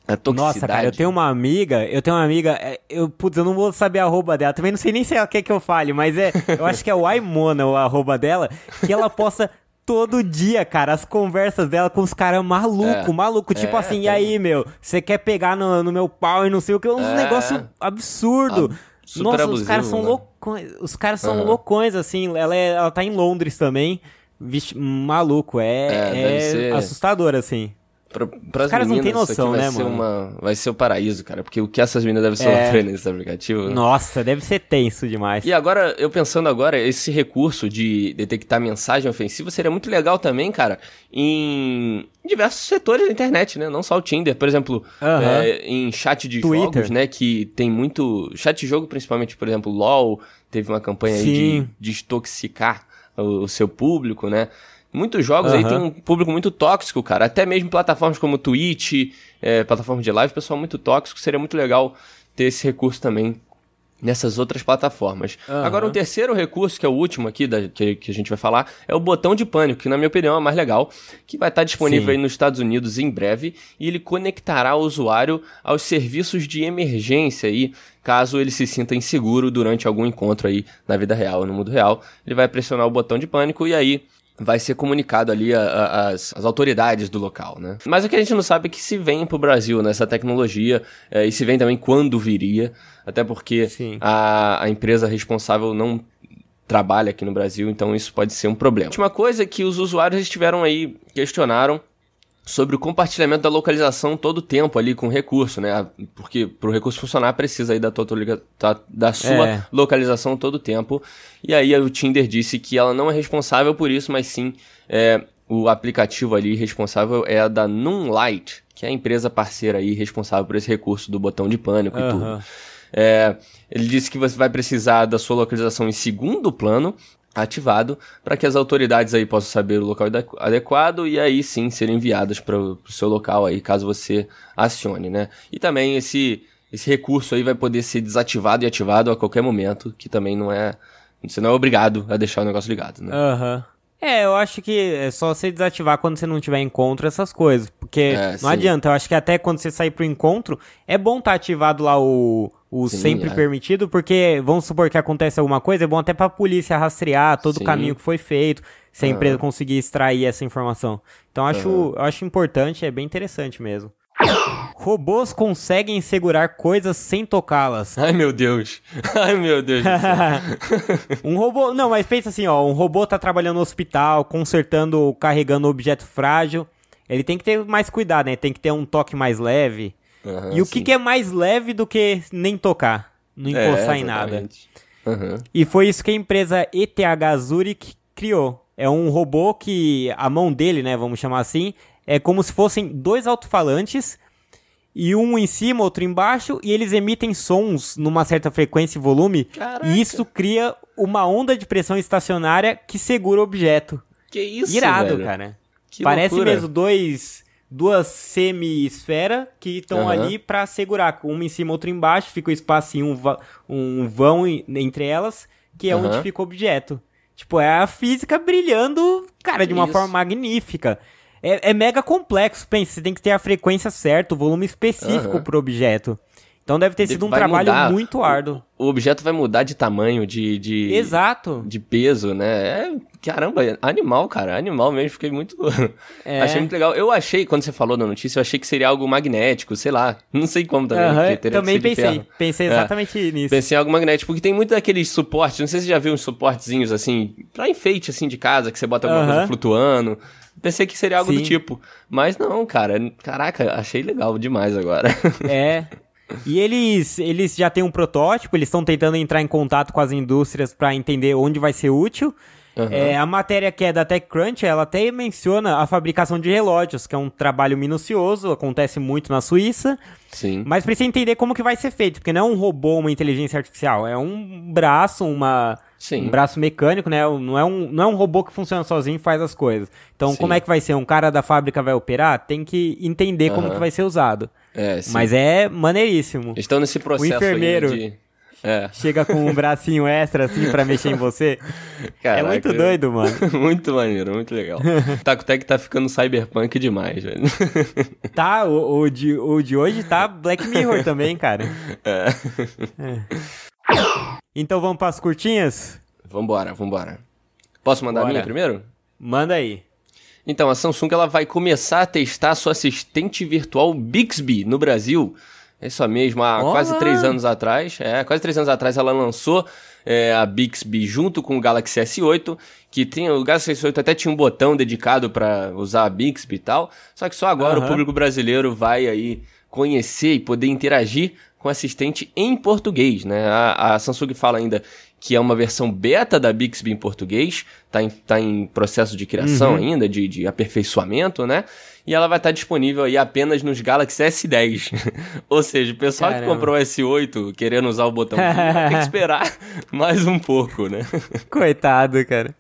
A 0.07 0.17
toxicidade. 0.17 0.55
Nossa, 0.55 0.67
cara, 0.67 0.85
eu 0.85 0.93
tenho 0.93 1.09
uma 1.09 1.29
amiga, 1.29 1.83
eu 1.87 2.03
tenho 2.03 2.15
uma 2.17 2.25
amiga, 2.25 2.59
é, 2.61 2.79
eu, 2.91 3.09
putz, 3.09 3.39
eu 3.39 3.45
não 3.45 3.55
vou 3.55 3.73
saber 3.73 4.01
a 4.01 4.05
arroba 4.05 4.37
dela, 4.37 4.53
também 4.53 4.71
não 4.71 4.77
sei 4.77 4.93
nem 4.93 5.03
se 5.03 5.15
ela 5.15 5.27
quer 5.27 5.41
que 5.41 5.51
eu 5.51 5.59
fale, 5.59 5.95
mas 5.95 6.19
é, 6.19 6.31
eu 6.59 6.67
acho 6.67 6.85
que 6.85 6.91
é 6.91 6.95
o 6.95 7.07
Aimona 7.07 7.67
o 7.67 7.75
arroba 7.75 8.19
dela, 8.19 8.51
que 8.85 8.93
ela 8.93 9.09
posta 9.09 9.51
todo 9.87 10.23
dia, 10.23 10.63
cara, 10.65 10.93
as 10.93 11.07
conversas 11.07 11.69
dela 11.71 11.89
com 11.89 12.03
os 12.03 12.13
caras 12.13 12.45
maluco, 12.45 13.11
é, 13.11 13.13
maluco, 13.13 13.55
tipo 13.55 13.75
é, 13.77 13.79
assim, 13.79 14.03
e 14.03 14.09
aí, 14.09 14.39
meu, 14.39 14.67
você 14.81 15.01
quer 15.01 15.19
pegar 15.19 15.57
no, 15.57 15.83
no, 15.83 15.91
meu 15.91 16.07
pau 16.07 16.47
e 16.47 16.51
não 16.51 16.61
sei 16.61 16.75
o 16.75 16.81
que, 16.81 16.89
uns 16.89 17.01
é, 17.01 17.17
negócio 17.17 17.67
absurdo. 17.81 18.65
Ab 18.67 19.23
Nossa, 19.23 19.45
abusivo, 19.45 19.63
os 19.63 19.67
caras 19.67 19.87
são 19.87 20.03
né? 20.03 20.09
loucões, 20.09 20.73
os 20.81 20.97
caras 20.97 21.21
são 21.21 21.39
uhum. 21.39 21.45
loucões, 21.45 21.95
assim, 21.95 22.37
ela, 22.37 22.55
é, 22.55 22.69
ela 22.69 22.91
tá 22.91 23.03
em 23.03 23.11
Londres 23.11 23.57
também, 23.57 24.01
Vixe, 24.41 24.77
maluco, 24.77 25.61
é, 25.61 25.87
é, 26.13 26.69
é 26.69 26.73
assustador, 26.73 27.35
assim. 27.35 27.73
Pra, 28.15 28.29
pras 28.29 28.67
Os 28.67 28.71
caras 28.71 28.87
meninas, 28.87 29.13
não 29.13 29.27
têm 29.27 29.35
noção, 29.35 29.51
vai 29.51 29.61
né, 29.61 29.71
ser 29.73 29.83
mano? 29.83 29.95
Uma, 29.97 30.37
vai 30.41 30.55
ser 30.55 30.71
o 30.71 30.75
paraíso, 30.75 31.25
cara. 31.25 31.43
Porque 31.43 31.61
o 31.61 31.67
que 31.67 31.81
essas 31.81 32.05
meninas 32.05 32.23
devem 32.23 32.47
é... 32.47 32.65
sofrer 32.67 32.85
nesse 32.85 33.09
aplicativo. 33.09 33.69
Nossa, 33.71 34.23
deve 34.23 34.41
ser 34.41 34.61
tenso 34.61 35.09
demais. 35.09 35.45
E 35.45 35.53
agora, 35.53 35.97
eu 35.99 36.09
pensando 36.09 36.49
agora, 36.49 36.79
esse 36.79 37.11
recurso 37.11 37.69
de 37.69 38.15
detectar 38.15 38.61
mensagem 38.61 39.11
ofensiva 39.11 39.51
seria 39.51 39.69
muito 39.69 39.91
legal 39.91 40.17
também, 40.17 40.53
cara, 40.53 40.79
em 41.13 42.07
diversos 42.25 42.61
setores 42.61 43.05
da 43.07 43.13
internet, 43.13 43.59
né? 43.59 43.69
Não 43.69 43.83
só 43.83 43.99
o 43.99 44.01
Tinder. 44.01 44.37
Por 44.37 44.47
exemplo, 44.47 44.85
é, 45.03 45.67
em 45.67 45.91
chat 45.91 46.29
de 46.29 46.41
Twitter. 46.41 46.73
jogos, 46.73 46.91
né? 46.91 47.09
Que 47.09 47.47
tem 47.57 47.69
muito... 47.69 48.31
Chat 48.37 48.61
de 48.61 48.69
jogo, 48.69 48.87
principalmente, 48.87 49.37
por 49.37 49.49
exemplo, 49.49 49.73
LoL, 49.73 50.21
teve 50.53 50.71
uma 50.71 50.81
campanha 50.81 51.17
Sim. 51.17 51.29
aí 51.29 51.61
de 51.81 51.91
desintoxicar 51.91 52.87
o, 53.17 53.43
o 53.43 53.49
seu 53.49 53.67
público, 53.67 54.31
né? 54.31 54.49
Muitos 54.95 55.27
jogos 55.27 55.51
uhum. 55.51 55.59
aí 55.59 55.65
tem 55.65 55.77
um 55.77 55.91
público 55.91 56.31
muito 56.31 56.53
tóxico, 56.53 57.03
cara. 57.03 57.25
Até 57.25 57.45
mesmo 57.45 57.69
plataformas 57.69 58.17
como 58.17 58.39
Twitch, 58.39 59.13
é, 59.43 59.65
plataforma 59.65 60.01
de 60.01 60.13
live, 60.13 60.33
pessoal 60.33 60.57
muito 60.57 60.79
tóxico. 60.79 61.19
Seria 61.19 61.39
muito 61.39 61.57
legal 61.57 61.97
ter 62.37 62.45
esse 62.45 62.65
recurso 62.65 63.01
também 63.01 63.35
nessas 64.01 64.39
outras 64.39 64.63
plataformas. 64.63 65.37
Uhum. 65.49 65.65
Agora, 65.65 65.85
um 65.85 65.91
terceiro 65.91 66.33
recurso, 66.33 66.79
que 66.79 66.87
é 66.87 66.89
o 66.89 66.93
último 66.93 67.27
aqui 67.27 67.47
da, 67.47 67.69
que, 67.69 67.97
que, 67.97 68.11
a 68.11 68.15
gente 68.15 68.29
vai 68.29 68.37
falar, 68.37 68.71
é 68.87 68.95
o 68.95 69.01
botão 69.01 69.35
de 69.35 69.45
pânico, 69.45 69.81
que 69.81 69.89
na 69.89 69.97
minha 69.97 70.07
opinião 70.07 70.37
é 70.37 70.41
mais 70.41 70.55
legal, 70.55 70.91
que 71.27 71.37
vai 71.37 71.49
estar 71.49 71.65
disponível 71.65 72.07
Sim. 72.07 72.13
aí 72.13 72.19
nos 72.19 72.33
Estados 72.33 72.61
Unidos 72.61 72.99
em 72.99 73.11
breve, 73.11 73.55
e 73.81 73.89
ele 73.89 73.99
conectará 73.99 74.77
o 74.77 74.81
usuário 74.81 75.43
aos 75.65 75.83
serviços 75.83 76.47
de 76.47 76.63
emergência 76.63 77.49
aí, 77.49 77.73
caso 78.03 78.39
ele 78.39 78.51
se 78.51 78.67
sinta 78.67 78.95
inseguro 78.95 79.51
durante 79.51 79.89
algum 79.89 80.05
encontro 80.07 80.47
aí 80.47 80.65
na 80.87 80.97
vida 80.97 81.15
real, 81.15 81.47
no 81.47 81.55
mundo 81.55 81.71
real. 81.71 82.03
Ele 82.27 82.35
vai 82.35 82.47
pressionar 82.47 82.87
o 82.87 82.91
botão 82.91 83.19
de 83.19 83.27
pânico 83.27 83.67
e 83.67 83.75
aí 83.75 84.05
vai 84.39 84.59
ser 84.59 84.75
comunicado 84.75 85.31
ali 85.31 85.53
às 85.55 86.45
autoridades 86.45 87.09
do 87.09 87.19
local, 87.19 87.59
né? 87.61 87.79
Mas 87.87 88.05
o 88.05 88.09
que 88.09 88.17
a 88.17 88.19
gente 88.19 88.35
não 88.35 88.43
sabe 88.43 88.67
é 88.67 88.71
que 88.71 88.81
se 88.81 88.99
vem 88.99 89.25
para 89.25 89.37
o 89.37 89.39
Brasil 89.39 89.83
nessa 89.83 90.07
tecnologia 90.07 90.83
é, 91.11 91.25
e 91.25 91.31
se 91.31 91.45
vem 91.45 91.57
também 91.57 91.77
quando 91.77 92.19
viria, 92.19 92.73
até 93.07 93.23
porque 93.23 93.69
a, 94.01 94.65
a 94.65 94.69
empresa 94.69 95.07
responsável 95.07 95.73
não 95.73 96.01
trabalha 96.67 97.11
aqui 97.11 97.25
no 97.25 97.33
Brasil, 97.33 97.71
então 97.71 97.95
isso 97.95 98.13
pode 98.13 98.33
ser 98.33 98.49
um 98.49 98.55
problema. 98.55 98.89
A 98.89 98.91
última 98.91 99.11
coisa 99.11 99.43
é 99.43 99.47
que 99.47 99.63
os 99.63 99.79
usuários 99.79 100.21
estiveram 100.21 100.63
aí, 100.63 100.97
questionaram 101.15 101.81
sobre 102.45 102.77
o 102.77 102.79
compartilhamento 102.79 103.43
da 103.43 103.49
localização 103.49 104.17
todo 104.17 104.39
o 104.39 104.43
tempo 104.43 104.79
ali 104.79 104.95
com 104.95 105.07
o 105.07 105.11
recurso, 105.11 105.61
né? 105.61 105.87
Porque 106.15 106.47
para 106.47 106.69
o 106.69 106.73
recurso 106.73 107.01
funcionar 107.01 107.33
precisa 107.33 107.73
aí 107.73 107.79
da, 107.79 107.91
tua, 107.91 108.07
da 108.89 109.13
sua 109.13 109.49
é. 109.49 109.67
localização 109.73 110.37
todo 110.37 110.57
o 110.57 110.59
tempo. 110.59 111.03
E 111.43 111.55
aí 111.55 111.75
o 111.75 111.89
Tinder 111.89 112.27
disse 112.27 112.59
que 112.59 112.77
ela 112.77 112.93
não 112.93 113.11
é 113.11 113.15
responsável 113.15 113.75
por 113.75 113.91
isso, 113.91 114.13
mas 114.13 114.27
sim 114.27 114.55
é, 114.89 115.25
o 115.49 115.69
aplicativo 115.69 116.35
ali 116.35 116.55
responsável 116.55 117.25
é 117.27 117.41
a 117.41 117.49
da 117.49 117.67
Noonlight, 117.67 118.63
que 118.75 118.85
é 118.85 118.89
a 118.91 118.93
empresa 118.93 119.31
parceira 119.31 119.79
aí 119.79 119.95
responsável 119.95 120.45
por 120.45 120.57
esse 120.57 120.69
recurso 120.69 121.11
do 121.11 121.19
botão 121.19 121.49
de 121.49 121.57
pânico 121.57 121.99
uhum. 121.99 122.07
e 122.07 122.11
tudo. 122.11 122.45
É, 122.93 123.37
ele 123.71 123.87
disse 123.87 124.11
que 124.11 124.19
você 124.19 124.37
vai 124.37 124.51
precisar 124.51 125.07
da 125.07 125.19
sua 125.19 125.37
localização 125.37 125.89
em 125.89 125.93
segundo 125.93 126.53
plano 126.53 126.95
ativado 127.35 127.99
para 128.23 128.37
que 128.37 128.47
as 128.47 128.55
autoridades 128.55 129.15
aí 129.15 129.27
possam 129.27 129.51
saber 129.51 129.81
o 129.81 129.87
local 129.87 130.09
adequado 130.39 131.07
e 131.07 131.19
aí 131.19 131.43
sim 131.43 131.71
serem 131.71 131.97
enviadas 131.97 132.41
para 132.41 132.57
o 132.57 132.79
seu 132.89 133.09
local 133.09 133.45
aí 133.45 133.61
caso 133.61 133.87
você 133.87 134.29
acione, 134.57 135.11
né? 135.11 135.29
E 135.51 135.59
também 135.59 135.97
esse 135.97 136.45
esse 136.73 136.91
recurso 136.91 137.35
aí 137.35 137.43
vai 137.43 137.55
poder 137.55 137.83
ser 137.83 138.01
desativado 138.01 138.65
e 138.65 138.67
ativado 138.67 139.11
a 139.11 139.17
qualquer 139.17 139.43
momento, 139.43 139.95
que 139.97 140.09
também 140.09 140.37
não 140.37 140.51
é 140.51 140.75
você 141.23 141.41
não 141.41 141.51
é 141.51 141.53
obrigado 141.53 142.05
a 142.09 142.17
deixar 142.17 142.43
o 142.43 142.45
negócio 142.45 142.69
ligado, 142.69 143.03
né? 143.03 143.15
Aham. 143.15 143.57
Uhum. 143.57 143.75
É, 144.05 144.27
eu 144.27 144.37
acho 144.37 144.61
que 144.61 144.79
é 144.79 145.11
só 145.11 145.33
você 145.33 145.51
desativar 145.51 145.97
quando 145.97 146.19
você 146.19 146.27
não 146.27 146.39
tiver 146.39 146.61
encontro 146.61 147.07
essas 147.07 147.33
coisas. 147.33 147.71
Porque 147.71 148.15
é, 148.15 148.33
não 148.33 148.39
sim. 148.39 148.47
adianta, 148.49 148.89
eu 148.89 148.93
acho 148.93 149.09
que 149.09 149.15
até 149.15 149.39
quando 149.39 149.59
você 149.59 149.71
sair 149.71 149.91
pro 149.91 150.05
encontro, 150.05 150.61
é 150.87 150.99
bom 150.99 151.21
estar 151.21 151.31
tá 151.31 151.37
ativado 151.37 151.83
lá 151.83 151.99
o, 151.99 152.53
o 152.77 152.89
sim, 152.89 152.97
sempre 152.97 153.31
é. 153.31 153.33
permitido, 153.33 153.89
porque 153.89 154.43
vamos 154.45 154.65
supor 154.65 154.91
que 154.91 154.99
acontece 154.99 155.39
alguma 155.39 155.61
coisa, 155.61 155.85
é 155.85 155.87
bom 155.87 155.97
até 155.97 156.13
pra 156.13 156.29
polícia 156.29 156.77
rastrear 156.77 157.41
todo 157.41 157.59
sim. 157.59 157.63
o 157.63 157.65
caminho 157.65 157.95
que 157.95 158.03
foi 158.03 158.19
feito, 158.19 158.63
se 158.93 159.07
a 159.07 159.09
empresa 159.09 159.39
conseguir 159.39 159.79
extrair 159.79 160.25
essa 160.25 160.45
informação. 160.45 161.01
Então 161.31 161.47
acho, 161.47 161.95
acho 161.97 162.25
importante, 162.25 162.85
é 162.85 162.91
bem 162.91 163.05
interessante 163.05 163.63
mesmo. 163.63 163.93
Robôs 164.75 165.33
conseguem 165.33 166.01
segurar 166.01 166.57
coisas 166.57 166.97
sem 166.97 167.25
tocá-las. 167.25 167.97
Ai 167.97 168.13
meu 168.13 168.33
Deus. 168.33 168.83
Ai 169.15 169.35
meu 169.37 169.63
Deus. 169.63 169.85
um 171.23 171.37
robô. 171.37 171.73
Não, 171.73 171.91
mas 171.91 172.07
pensa 172.07 172.29
assim, 172.29 172.47
ó. 172.47 172.65
Um 172.65 172.73
robô 172.73 173.07
tá 173.07 173.19
trabalhando 173.19 173.57
no 173.57 173.63
hospital, 173.63 174.25
consertando, 174.25 175.17
carregando 175.21 175.69
objeto 175.69 176.05
frágil. 176.05 176.67
Ele 177.09 177.23
tem 177.23 177.39
que 177.39 177.45
ter 177.45 177.65
mais 177.65 177.91
cuidado, 177.91 178.27
né? 178.27 178.37
Tem 178.37 178.53
que 178.53 178.61
ter 178.61 178.73
um 178.73 178.85
toque 178.85 179.15
mais 179.15 179.39
leve. 179.39 179.95
Uhum, 180.25 180.57
e 180.57 180.63
o 180.63 180.67
que, 180.67 180.81
que, 180.81 180.93
é 180.93 180.99
mais 180.99 181.31
leve 181.31 181.75
do 181.75 181.87
que 181.87 182.23
nem 182.33 182.57
tocar? 182.57 183.13
Não 183.37 183.51
encostar 183.51 183.97
é, 183.97 183.99
em 183.99 184.05
nada. 184.05 184.49
Uhum. 185.05 185.39
E 185.53 185.65
foi 185.65 185.89
isso 185.89 186.03
que 186.03 186.11
a 186.11 186.15
empresa 186.15 186.67
ETH 186.73 187.39
Zurich 187.39 187.95
criou. 188.15 188.65
É 188.77 188.89
um 188.89 189.11
robô 189.11 189.55
que 189.55 190.13
a 190.17 190.29
mão 190.31 190.53
dele, 190.53 190.83
né, 190.83 190.97
vamos 190.97 191.21
chamar 191.21 191.41
assim, 191.41 191.75
é 192.07 192.19
como 192.19 192.43
se 192.43 192.53
fossem 192.53 192.89
dois 192.89 193.27
alto-falantes 193.27 194.19
e 194.95 195.15
um 195.15 195.37
em 195.37 195.47
cima, 195.47 195.83
outro 195.83 196.05
embaixo, 196.05 196.61
e 196.63 196.73
eles 196.73 196.93
emitem 196.93 197.35
sons 197.35 197.97
numa 197.97 198.25
certa 198.25 198.51
frequência 198.51 198.99
e 198.99 199.03
volume, 199.03 199.45
Caraca. 199.45 199.87
e 199.87 200.01
isso 200.01 200.25
cria 200.25 200.75
uma 200.97 201.27
onda 201.27 201.57
de 201.57 201.67
pressão 201.67 201.99
estacionária 201.99 202.77
que 202.77 202.99
segura 202.99 203.41
o 203.41 203.45
objeto. 203.45 204.01
Que 204.31 204.41
isso, 204.41 204.77
Irado, 204.77 205.17
velho. 205.17 205.25
cara. 205.25 205.59
Que 205.91 206.03
Parece 206.03 206.35
loucura. 206.35 206.55
mesmo 206.55 206.69
dois 206.69 207.44
duas 207.75 208.07
semi-esfera 208.07 209.49
que 209.59 209.79
estão 209.79 210.03
uhum. 210.03 210.09
ali 210.09 210.39
para 210.39 210.65
segurar, 210.65 211.19
uma 211.25 211.45
em 211.45 211.49
cima, 211.49 211.73
outra 211.73 211.91
embaixo, 211.91 212.31
fica 212.31 212.49
o 212.49 212.53
um 212.53 212.55
espacinho, 212.55 213.21
um, 213.69 214.03
um 214.03 214.09
vão 214.09 214.47
entre 214.47 215.05
elas, 215.07 215.49
que 215.77 215.91
é 215.91 215.97
uhum. 215.97 216.07
onde 216.07 216.23
fica 216.23 216.41
o 216.41 216.45
objeto. 216.45 217.01
Tipo, 217.35 217.59
é 217.59 217.69
a 217.69 217.87
física 217.89 218.39
brilhando, 218.39 219.27
cara, 219.43 219.67
de 219.67 219.75
uma 219.75 219.85
Isso. 219.85 219.93
forma 219.93 220.07
magnífica. 220.07 221.01
É, 221.43 221.71
é, 221.71 221.75
mega 221.75 222.01
complexo, 222.01 222.67
pensa, 222.69 222.93
você 222.93 223.03
tem 223.03 223.13
que 223.13 223.21
ter 223.21 223.33
a 223.33 223.41
frequência 223.41 223.91
certa, 223.91 224.37
o 224.37 224.39
volume 224.39 224.65
específico 224.65 225.37
uhum. 225.37 225.43
pro 225.43 225.59
objeto. 225.59 226.17
Então 226.65 226.79
deve 226.79 226.95
ter 226.95 227.07
sido 227.07 227.27
um 227.27 227.31
trabalho 227.31 227.71
mudar, 227.71 227.93
muito 227.93 228.23
árduo. 228.23 228.63
O, 228.79 228.87
o, 228.87 228.89
objeto 228.89 229.23
vai 229.23 229.35
mudar 229.35 229.65
de 229.65 229.75
tamanho, 229.75 230.27
de, 230.27 230.59
de. 230.59 230.95
Exato. 230.95 231.63
De 231.67 231.79
peso, 231.79 232.33
né? 232.33 232.47
É, 232.47 232.97
caramba, 233.21 233.61
animal, 233.83 234.27
cara. 234.29 234.57
Animal 234.57 234.91
mesmo. 234.91 235.11
Fiquei 235.11 235.31
muito. 235.31 235.55
É. 236.25 236.41
achei 236.41 236.61
muito 236.61 236.73
legal. 236.73 236.95
Eu 236.95 237.11
achei, 237.11 237.45
quando 237.45 237.63
você 237.63 237.73
falou 237.73 237.99
na 237.99 238.07
notícia, 238.07 238.39
eu 238.39 238.41
achei 238.41 238.59
que 238.59 238.67
seria 238.67 238.89
algo 238.89 239.07
magnético, 239.07 239.77
sei 239.77 239.93
lá. 239.93 240.17
Não 240.33 240.47
sei 240.47 240.65
como 240.65 240.89
também. 240.89 241.05
Uhum, 241.05 241.51
também 241.51 241.79
pensei. 241.79 242.23
Pensei 242.39 242.67
é. 242.67 242.71
exatamente 242.71 243.19
é. 243.19 243.31
nisso. 243.31 243.51
Pensei 243.51 243.77
em 243.77 243.79
algo 243.79 243.93
magnético, 243.93 244.33
porque 244.33 244.41
tem 244.41 244.55
muito 244.55 244.71
daqueles 244.71 245.11
suportes. 245.11 245.61
Não 245.61 245.67
sei 245.67 245.81
se 245.81 245.87
você 245.87 245.93
já 245.93 245.99
viu 245.99 246.15
uns 246.15 246.23
suportezinhos 246.23 246.91
assim, 246.91 247.35
pra 247.53 247.69
enfeite 247.69 248.11
assim 248.11 248.27
de 248.27 248.39
casa, 248.39 248.73
que 248.73 248.79
você 248.79 248.87
bota 248.87 249.07
alguma 249.07 249.23
uhum. 249.23 249.33
coisa 249.33 249.47
flutuando. 249.47 250.19
Pensei 250.63 250.87
que 250.87 250.97
seria 250.97 251.19
algo 251.19 251.31
Sim. 251.31 251.39
do 251.39 251.45
tipo. 251.45 251.79
Mas 252.09 252.39
não, 252.39 252.65
cara. 252.65 252.95
Caraca, 253.23 253.75
achei 253.75 254.03
legal 254.03 254.39
demais 254.39 254.77
agora. 254.77 255.09
É. 255.47 255.85
E 256.47 256.59
eles, 256.59 257.19
eles 257.19 257.55
já 257.55 257.69
têm 257.69 257.83
um 257.83 257.91
protótipo, 257.91 258.57
eles 258.57 258.69
estão 258.69 258.85
tentando 258.85 259.17
entrar 259.17 259.41
em 259.41 259.47
contato 259.47 259.93
com 259.93 260.01
as 260.01 260.11
indústrias 260.11 260.75
para 260.75 260.95
entender 260.95 261.35
onde 261.35 261.59
vai 261.59 261.73
ser 261.73 261.91
útil. 261.91 262.35
Uhum. 262.77 262.89
É, 262.91 263.17
a 263.17 263.25
matéria 263.25 263.71
que 263.71 263.85
é 263.85 263.93
da 263.93 264.05
TechCrunch, 264.05 264.67
ela 264.67 264.83
até 264.83 265.11
menciona 265.13 265.77
a 265.77 265.87
fabricação 265.87 266.41
de 266.41 266.51
relógios, 266.51 267.07
que 267.07 267.15
é 267.15 267.19
um 267.19 267.31
trabalho 267.31 267.79
minucioso, 267.79 268.51
acontece 268.51 268.99
muito 268.99 269.31
na 269.31 269.41
Suíça. 269.41 269.97
Sim. 270.33 270.65
Mas 270.67 270.85
precisa 270.85 271.07
entender 271.07 271.37
como 271.37 271.55
que 271.55 271.63
vai 271.63 271.77
ser 271.77 271.93
feito, 271.93 272.15
porque 272.15 272.33
não 272.33 272.49
é 272.49 272.53
um 272.53 272.57
robô, 272.57 272.99
uma 272.99 273.13
inteligência 273.13 273.59
artificial, 273.59 274.07
é 274.07 274.17
um 274.19 274.73
braço, 274.73 275.25
uma, 275.25 275.79
Sim. 275.97 276.27
um 276.27 276.31
braço 276.31 276.59
mecânico, 276.59 277.09
né? 277.09 277.23
Não 277.23 277.57
é, 277.57 277.65
um, 277.65 277.93
não 277.93 278.05
é 278.05 278.07
um 278.09 278.17
robô 278.17 278.43
que 278.43 278.53
funciona 278.53 278.83
sozinho 278.83 279.17
e 279.17 279.21
faz 279.21 279.41
as 279.41 279.55
coisas. 279.55 279.89
Então, 280.17 280.33
sim. 280.33 280.37
como 280.39 280.53
é 280.53 280.59
que 280.59 280.67
vai 280.67 280.81
ser? 280.81 280.95
Um 280.95 281.05
cara 281.05 281.31
da 281.31 281.43
fábrica 281.43 281.81
vai 281.81 281.95
operar? 281.95 282.45
Tem 282.45 282.65
que 282.65 282.99
entender 283.01 283.51
uhum. 283.51 283.55
como 283.55 283.71
que 283.71 283.79
vai 283.79 283.93
ser 283.93 284.03
usado. 284.03 284.51
É, 284.75 285.01
Mas 285.13 285.33
é 285.33 285.69
maneiríssimo. 285.69 286.55
Estão 286.57 286.81
nesse 286.81 286.99
processo 286.99 287.33
o 287.33 287.37
enfermeiro 287.37 287.97
de... 287.97 288.15
É. 288.67 288.89
Chega 288.95 289.27
com 289.27 289.45
um 289.45 289.53
bracinho 289.53 290.07
extra 290.07 290.47
assim 290.47 290.71
pra 290.71 290.87
mexer 290.87 291.11
em 291.11 291.17
você. 291.17 291.59
Caraca, 292.23 292.41
é 292.41 292.49
muito 292.49 292.73
doido, 292.73 293.13
mano. 293.13 293.37
muito 293.53 293.93
maneiro, 293.93 294.33
muito 294.33 294.55
legal. 294.55 294.81
Taco 295.23 295.45
Tech 295.45 295.63
tá 295.67 295.77
ficando 295.77 296.09
cyberpunk 296.09 296.79
demais, 296.79 297.23
velho. 297.23 297.43
Tá, 298.35 298.65
o, 298.65 299.01
o, 299.01 299.11
de, 299.11 299.37
o 299.39 299.61
de 299.61 299.77
hoje 299.77 300.03
tá 300.03 300.27
Black 300.27 300.67
Mirror 300.67 301.05
também, 301.05 301.37
cara. 301.37 301.65
É. 302.03 302.29
é. 302.99 303.21
Então 304.57 304.81
vamos 304.81 304.97
pras 304.97 305.21
curtinhas? 305.21 306.01
Vambora, 306.25 306.73
vambora. 306.73 307.19
Posso 307.83 308.03
mandar 308.03 308.21
Bora. 308.21 308.31
a 308.31 308.33
minha 308.33 308.45
primeiro? 308.45 308.83
Manda 309.21 309.55
aí. 309.55 309.83
Então, 310.47 310.69
a 310.69 310.75
Samsung 310.75 311.09
ela 311.13 311.27
vai 311.27 311.47
começar 311.47 312.03
a 312.03 312.07
testar 312.07 312.55
sua 312.55 312.73
assistente 312.73 313.45
virtual 313.45 313.95
Bixby 313.95 314.65
no 314.65 314.79
Brasil 314.79 315.35
é 315.85 315.89
isso 315.89 316.09
mesmo, 316.09 316.43
há 316.43 316.63
Olá. 316.63 316.73
quase 316.73 316.99
três 316.99 317.23
anos 317.23 317.45
atrás, 317.45 317.99
é, 318.01 318.25
quase 318.25 318.41
três 318.41 318.57
anos 318.57 318.71
atrás 318.71 318.97
ela 318.97 319.13
lançou 319.13 319.67
é, 320.07 320.33
a 320.33 320.47
Bixby 320.47 321.07
junto 321.07 321.43
com 321.43 321.59
o 321.59 321.61
Galaxy 321.61 322.01
S8, 322.01 322.57
que 322.91 323.05
tem, 323.05 323.29
o 323.31 323.45
Galaxy 323.45 323.73
S8 323.73 323.99
até 323.99 324.15
tinha 324.15 324.33
um 324.33 324.37
botão 324.37 324.75
dedicado 324.75 325.29
para 325.29 325.73
usar 325.75 326.05
a 326.05 326.09
Bixby 326.09 326.57
e 326.57 326.59
tal, 326.59 326.91
só 327.15 327.29
que 327.29 327.37
só 327.37 327.49
agora 327.49 327.79
uhum. 327.79 327.85
o 327.85 327.89
público 327.89 328.13
brasileiro 328.15 328.75
vai 328.75 329.07
aí 329.07 329.43
conhecer 329.69 330.33
e 330.33 330.41
poder 330.41 330.69
interagir 330.69 331.35
com 331.59 331.69
assistente 331.69 332.33
em 332.35 332.57
português, 332.57 333.27
né? 333.27 333.47
A, 333.47 333.95
a 333.95 333.99
Samsung 333.99 334.33
fala 334.33 334.57
ainda 334.57 334.83
que 335.25 335.35
é 335.35 335.41
uma 335.41 335.57
versão 335.57 335.91
beta 335.91 336.39
da 336.39 336.53
Bixby 336.53 336.93
em 336.93 336.97
português, 336.97 337.65
tá 337.91 338.03
em, 338.03 338.11
tá 338.11 338.39
em 338.39 338.67
processo 338.67 339.17
de 339.17 339.25
criação 339.25 339.71
uhum. 339.71 339.77
ainda, 339.79 340.07
de, 340.07 340.29
de 340.29 340.47
aperfeiçoamento, 340.47 341.47
né? 341.47 341.65
E 342.07 342.15
ela 342.15 342.29
vai 342.29 342.37
estar 342.37 342.51
disponível 342.51 343.05
aí 343.05 343.17
apenas 343.17 343.63
nos 343.63 343.81
Galaxy 343.81 344.23
S10. 344.23 344.93
Ou 345.49 345.63
seja, 345.63 345.95
o 345.95 345.97
pessoal 345.97 346.31
Caramba. 346.31 346.47
que 346.47 346.55
comprou 346.55 346.77
o 346.77 346.79
S8 346.79 347.55
querendo 347.55 347.89
usar 347.89 348.05
o 348.05 348.13
botão 348.13 348.37
vai 348.37 348.89
ter 348.91 348.97
que 348.97 349.03
esperar 349.03 349.51
mais 349.91 350.27
um 350.27 350.39
pouco, 350.39 350.89
né? 350.89 351.07
Coitado, 351.49 352.23
cara. 352.27 352.55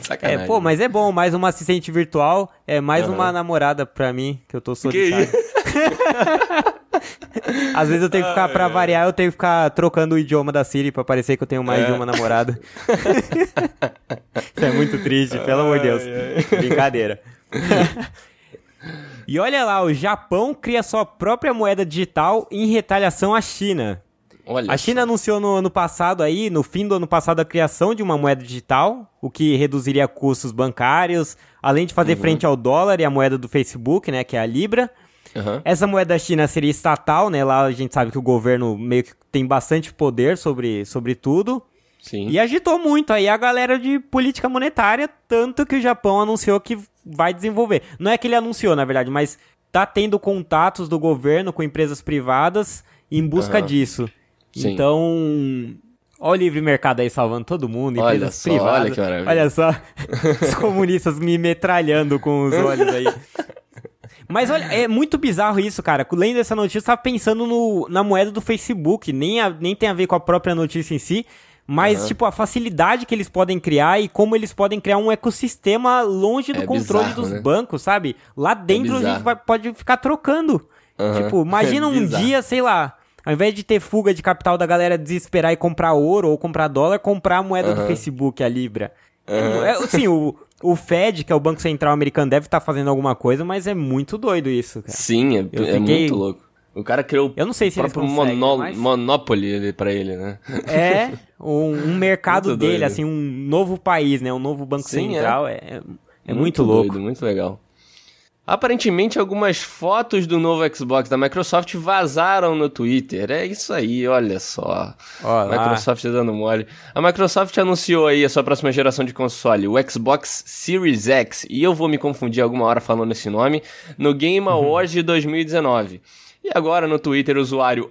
Sacanagem. 0.00 0.44
É, 0.44 0.46
pô, 0.46 0.60
mas 0.60 0.78
é 0.78 0.86
bom, 0.86 1.10
mais 1.10 1.34
uma 1.34 1.48
assistente 1.48 1.90
virtual, 1.90 2.52
é 2.68 2.80
mais 2.80 3.08
uhum. 3.08 3.14
uma 3.14 3.32
namorada 3.32 3.84
pra 3.84 4.12
mim, 4.12 4.40
que 4.46 4.54
eu 4.54 4.60
tô 4.60 4.76
solitário. 4.76 5.26
Que 5.26 6.79
Às 7.74 7.88
vezes 7.88 8.02
eu 8.02 8.10
tenho 8.10 8.24
que 8.24 8.30
ficar, 8.30 8.48
pra 8.48 8.68
variar, 8.68 9.06
eu 9.06 9.12
tenho 9.12 9.28
que 9.28 9.32
ficar 9.32 9.70
trocando 9.70 10.14
o 10.14 10.18
idioma 10.18 10.52
da 10.52 10.64
Siri 10.64 10.90
pra 10.92 11.04
parecer 11.04 11.36
que 11.36 11.42
eu 11.42 11.46
tenho 11.46 11.64
mais 11.64 11.82
é. 11.82 11.86
de 11.86 11.92
uma 11.92 12.06
namorada. 12.06 12.58
Isso 14.56 14.64
é 14.64 14.70
muito 14.72 15.02
triste, 15.02 15.38
pelo 15.38 15.62
amor 15.62 15.78
de 15.78 15.84
Deus. 15.84 16.02
Brincadeira. 16.50 17.20
e 19.26 19.38
olha 19.38 19.64
lá, 19.64 19.82
o 19.82 19.92
Japão 19.92 20.54
cria 20.54 20.82
sua 20.82 21.04
própria 21.04 21.54
moeda 21.54 21.84
digital 21.84 22.46
em 22.50 22.66
retaliação 22.66 23.34
à 23.34 23.40
China. 23.40 24.02
Olha 24.46 24.72
a 24.72 24.76
China 24.76 25.02
anunciou 25.02 25.38
no 25.38 25.54
ano 25.54 25.70
passado 25.70 26.24
aí, 26.24 26.50
no 26.50 26.64
fim 26.64 26.88
do 26.88 26.96
ano 26.96 27.06
passado, 27.06 27.38
a 27.38 27.44
criação 27.44 27.94
de 27.94 28.02
uma 28.02 28.18
moeda 28.18 28.42
digital, 28.42 29.08
o 29.20 29.30
que 29.30 29.54
reduziria 29.54 30.08
custos 30.08 30.50
bancários, 30.50 31.36
além 31.62 31.86
de 31.86 31.94
fazer 31.94 32.14
uhum. 32.14 32.20
frente 32.20 32.44
ao 32.44 32.56
dólar 32.56 33.00
e 33.00 33.04
a 33.04 33.10
moeda 33.10 33.38
do 33.38 33.48
Facebook, 33.48 34.10
né, 34.10 34.24
que 34.24 34.36
é 34.36 34.40
a 34.40 34.46
Libra. 34.46 34.90
Uhum. 35.34 35.60
Essa 35.64 35.86
moeda 35.86 36.14
da 36.14 36.18
China 36.18 36.46
seria 36.46 36.70
estatal, 36.70 37.30
né? 37.30 37.44
Lá 37.44 37.62
a 37.62 37.72
gente 37.72 37.94
sabe 37.94 38.10
que 38.10 38.18
o 38.18 38.22
governo 38.22 38.76
meio 38.76 39.04
que 39.04 39.12
tem 39.30 39.46
bastante 39.46 39.92
poder 39.92 40.36
sobre, 40.36 40.84
sobre 40.84 41.14
tudo. 41.14 41.62
Sim. 42.00 42.28
E 42.28 42.38
agitou 42.38 42.78
muito 42.78 43.12
aí 43.12 43.28
a 43.28 43.36
galera 43.36 43.78
de 43.78 43.98
política 43.98 44.48
monetária, 44.48 45.08
tanto 45.28 45.66
que 45.66 45.76
o 45.76 45.80
Japão 45.80 46.20
anunciou 46.20 46.58
que 46.60 46.78
vai 47.04 47.32
desenvolver. 47.34 47.82
Não 47.98 48.10
é 48.10 48.18
que 48.18 48.26
ele 48.26 48.34
anunciou, 48.34 48.74
na 48.74 48.84
verdade, 48.84 49.10
mas 49.10 49.38
tá 49.70 49.86
tendo 49.86 50.18
contatos 50.18 50.88
do 50.88 50.98
governo 50.98 51.52
com 51.52 51.62
empresas 51.62 52.00
privadas 52.00 52.82
em 53.10 53.26
busca 53.26 53.58
uhum. 53.58 53.66
disso. 53.66 54.10
Sim. 54.52 54.72
Então, 54.72 55.76
Olha 56.22 56.40
o 56.40 56.42
livre 56.42 56.60
mercado 56.60 57.00
aí 57.00 57.08
salvando 57.08 57.46
todo 57.46 57.66
mundo, 57.66 57.98
empresas 57.98 58.22
olha 58.22 58.30
só, 58.30 58.50
privadas. 58.50 58.98
Olha, 58.98 59.24
olha 59.26 59.50
só, 59.50 59.74
os 60.42 60.54
comunistas 60.54 61.18
me 61.18 61.38
metralhando 61.38 62.20
com 62.20 62.44
os 62.44 62.54
olhos 62.54 62.94
aí. 62.94 63.06
Mas 64.30 64.48
olha, 64.48 64.64
é 64.64 64.86
muito 64.86 65.18
bizarro 65.18 65.58
isso, 65.58 65.82
cara. 65.82 66.06
Lendo 66.12 66.38
essa 66.38 66.54
notícia, 66.54 66.78
eu 66.78 66.82
tava 66.82 67.00
pensando 67.00 67.46
no, 67.46 67.86
na 67.90 68.04
moeda 68.04 68.30
do 68.30 68.40
Facebook. 68.40 69.12
Nem, 69.12 69.40
a, 69.40 69.50
nem 69.50 69.74
tem 69.74 69.88
a 69.88 69.92
ver 69.92 70.06
com 70.06 70.14
a 70.14 70.20
própria 70.20 70.54
notícia 70.54 70.94
em 70.94 70.98
si. 70.98 71.26
Mas, 71.66 72.02
uhum. 72.02 72.06
tipo, 72.08 72.24
a 72.24 72.32
facilidade 72.32 73.06
que 73.06 73.14
eles 73.14 73.28
podem 73.28 73.60
criar 73.60 74.00
e 74.00 74.08
como 74.08 74.34
eles 74.34 74.52
podem 74.52 74.80
criar 74.80 74.98
um 74.98 75.10
ecossistema 75.10 76.00
longe 76.02 76.52
do 76.52 76.62
é 76.62 76.66
controle 76.66 77.06
bizarro, 77.06 77.22
dos 77.22 77.30
né? 77.30 77.40
bancos, 77.40 77.82
sabe? 77.82 78.16
Lá 78.36 78.54
dentro 78.54 78.94
é 78.94 78.98
a 78.98 79.14
gente 79.14 79.22
vai, 79.22 79.36
pode 79.36 79.72
ficar 79.74 79.96
trocando. 79.96 80.66
Uhum. 80.98 81.22
Tipo, 81.22 81.42
imagina 81.46 81.86
é 81.86 81.88
um 81.88 82.06
dia, 82.06 82.42
sei 82.42 82.60
lá, 82.60 82.96
ao 83.24 83.32
invés 83.32 83.54
de 83.54 83.62
ter 83.62 83.78
fuga 83.78 84.12
de 84.12 84.22
capital 84.22 84.58
da 84.58 84.66
galera 84.66 84.98
desesperar 84.98 85.52
e 85.52 85.56
comprar 85.56 85.92
ouro 85.92 86.28
ou 86.28 86.38
comprar 86.38 86.66
dólar, 86.66 86.98
comprar 86.98 87.38
a 87.38 87.42
moeda 87.42 87.70
uhum. 87.70 87.74
do 87.76 87.86
Facebook, 87.86 88.42
a 88.42 88.48
Libra. 88.48 88.92
Uhum. 89.28 89.64
É, 89.64 89.86
sim, 89.86 90.08
o, 90.08 90.34
o 90.62 90.76
Fed, 90.76 91.24
que 91.24 91.32
é 91.32 91.36
o 91.36 91.40
Banco 91.40 91.60
Central 91.60 91.92
Americano, 91.92 92.30
deve 92.30 92.46
estar 92.46 92.60
tá 92.60 92.64
fazendo 92.64 92.90
alguma 92.90 93.14
coisa, 93.14 93.44
mas 93.44 93.66
é 93.66 93.74
muito 93.74 94.18
doido 94.18 94.48
isso, 94.48 94.82
cara. 94.82 94.96
Sim, 94.96 95.38
é, 95.38 95.46
é 95.52 95.78
muito 95.78 96.14
louco. 96.14 96.50
O 96.72 96.84
cara 96.84 97.02
criou 97.02 97.32
eu 97.36 97.44
não 97.44 97.52
sei 97.52 97.68
se 97.70 97.80
o 97.80 97.82
próprio 97.82 98.04
monó 98.04 98.56
mas... 98.56 98.76
Monopoly 98.76 99.72
pra 99.72 99.92
ele, 99.92 100.16
né? 100.16 100.38
É, 100.68 101.10
um, 101.40 101.72
um 101.72 101.96
mercado 101.96 102.56
dele, 102.56 102.84
assim, 102.84 103.04
um 103.04 103.20
novo 103.48 103.76
país, 103.76 104.22
né? 104.22 104.32
Um 104.32 104.38
novo 104.38 104.64
Banco 104.64 104.88
Sim, 104.88 105.10
é. 105.10 105.12
Central. 105.14 105.48
É, 105.48 105.54
é, 105.54 105.82
é 106.26 106.32
muito, 106.32 106.40
muito 106.40 106.62
louco. 106.62 106.88
Doido, 106.88 107.02
muito 107.02 107.24
legal. 107.24 107.60
Aparentemente, 108.46 109.18
algumas 109.18 109.58
fotos 109.58 110.26
do 110.26 110.38
novo 110.38 110.62
Xbox 110.74 111.08
da 111.08 111.16
Microsoft 111.16 111.74
vazaram 111.74 112.56
no 112.56 112.68
Twitter. 112.68 113.30
É 113.30 113.46
isso 113.46 113.72
aí, 113.72 114.08
olha 114.08 114.40
só. 114.40 114.94
Olá. 115.22 115.46
Microsoft 115.46 116.02
dando 116.04 116.32
mole. 116.32 116.66
A 116.94 117.00
Microsoft 117.00 117.56
anunciou 117.58 118.06
aí 118.06 118.24
a 118.24 118.28
sua 118.28 118.42
próxima 118.42 118.72
geração 118.72 119.04
de 119.04 119.14
console, 119.14 119.68
o 119.68 119.74
Xbox 119.88 120.42
Series 120.46 121.06
X. 121.06 121.46
E 121.48 121.62
eu 121.62 121.74
vou 121.74 121.88
me 121.88 121.98
confundir 121.98 122.42
alguma 122.42 122.64
hora 122.64 122.80
falando 122.80 123.12
esse 123.12 123.30
nome. 123.30 123.62
No 123.96 124.12
Game 124.14 124.46
uhum. 124.46 124.52
Awards 124.52 124.92
de 124.92 125.02
2019. 125.02 126.00
E 126.42 126.50
agora 126.54 126.88
no 126.88 126.98
Twitter, 126.98 127.36
o 127.36 127.40
usuário 127.40 127.90